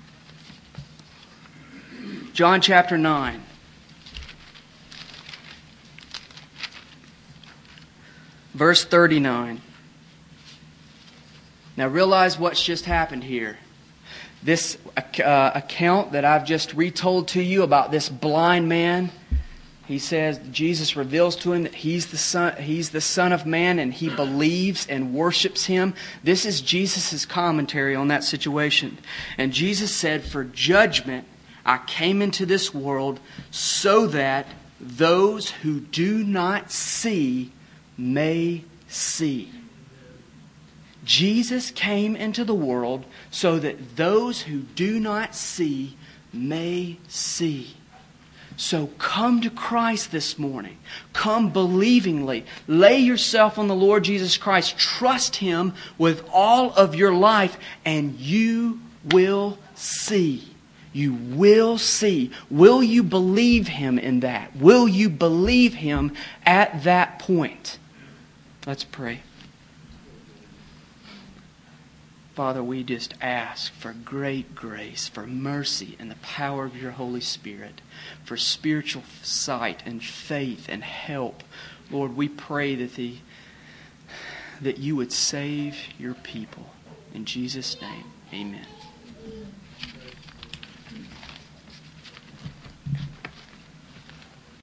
John 2.33 2.61
chapter 2.61 2.99
9. 2.99 3.46
Verse 8.57 8.87
39. 8.87 9.61
Now 11.77 11.88
realize 11.88 12.38
what's 12.38 12.64
just 12.64 12.87
happened 12.87 13.25
here. 13.25 13.59
This 14.42 14.79
uh, 14.97 15.51
account 15.55 16.12
that 16.12 16.25
I've 16.25 16.47
just 16.47 16.73
retold 16.73 17.29
to 17.29 17.42
you 17.42 17.62
about 17.62 17.90
this 17.90 18.09
blind 18.09 18.66
man, 18.66 19.11
he 19.87 19.99
says 19.99 20.40
Jesus 20.51 20.97
reveals 20.97 21.37
to 21.37 21.53
him 21.53 21.64
that 21.64 21.75
he's 21.75 22.07
the 22.07 22.16
son, 22.16 22.57
he's 22.57 22.88
the 22.90 23.03
son 23.03 23.31
of 23.31 23.45
man 23.45 23.79
and 23.79 23.92
he 23.92 24.09
believes 24.09 24.87
and 24.87 25.12
worships 25.12 25.66
him. 25.66 25.92
This 26.25 26.47
is 26.47 26.62
Jesus' 26.62 27.27
commentary 27.27 27.95
on 27.95 28.09
that 28.09 28.25
situation. 28.25 28.97
And 29.37 29.53
Jesus 29.53 29.95
said, 29.95 30.25
For 30.25 30.45
judgment 30.45 31.27
I 31.66 31.77
came 31.87 32.23
into 32.23 32.47
this 32.47 32.73
world 32.73 33.21
so 33.51 34.07
that 34.07 34.47
those 34.81 35.51
who 35.51 35.79
do 35.79 36.25
not 36.25 36.71
see 36.71 37.53
may 37.97 38.65
see. 38.89 39.51
Jesus 41.05 41.71
came 41.71 42.17
into 42.17 42.45
the 42.45 42.55
world 42.55 43.05
so 43.31 43.59
that 43.59 43.97
those 43.97 44.43
who 44.43 44.61
do 44.61 44.99
not 44.99 45.35
see 45.35 45.97
may 46.33 46.99
see. 47.07 47.77
So 48.57 48.89
come 48.99 49.41
to 49.43 49.51
Christ 49.51 50.11
this 50.11 50.39
morning. 50.39 50.79
Come 51.13 51.53
believingly. 51.53 52.45
Lay 52.67 52.99
yourself 52.99 53.59
on 53.59 53.69
the 53.69 53.75
Lord 53.75 54.05
Jesus 54.05 54.37
Christ. 54.37 54.79
Trust 54.79 55.37
Him 55.37 55.75
with 55.99 56.27
all 56.33 56.73
of 56.73 56.95
your 56.95 57.15
life, 57.15 57.59
and 57.85 58.19
you 58.19 58.81
will 59.13 59.59
see. 59.75 60.43
You 60.93 61.13
will 61.13 61.77
see. 61.77 62.31
Will 62.51 62.83
you 62.83 63.03
believe 63.03 63.69
Him 63.69 63.99
in 63.99 64.21
that? 64.21 64.57
Will 64.57 64.89
you 64.89 65.11
believe 65.11 65.75
Him 65.75 66.13
at 66.47 66.85
that 66.85 67.19
point? 67.19 67.79
Let's 68.67 68.83
pray. 68.83 69.21
Father, 72.35 72.63
we 72.63 72.83
just 72.83 73.15
ask 73.23 73.73
for 73.73 73.95
great 73.95 74.55
grace, 74.55 75.09
for 75.09 75.27
mercy 75.27 75.97
and 75.99 76.11
the 76.11 76.17
power 76.17 76.65
of 76.65 76.77
your 76.77 76.91
Holy 76.91 77.23
Spirit, 77.23 77.81
for 78.25 78.37
spiritual 78.37 79.05
sight 79.23 79.83
and 79.87 80.05
faith 80.05 80.67
and 80.69 80.85
help. 80.85 81.43
Lord, 81.91 82.15
we 82.15 82.29
pray 82.29 82.75
that 82.75 82.97
the 82.97 83.19
that 84.61 84.79
you 84.79 84.97
would 84.97 85.13
save 85.13 85.77
your 85.99 86.15
people. 86.15 86.67
In 87.15 87.25
Jesus' 87.25 87.81
name, 87.81 88.05
amen. 88.33 88.67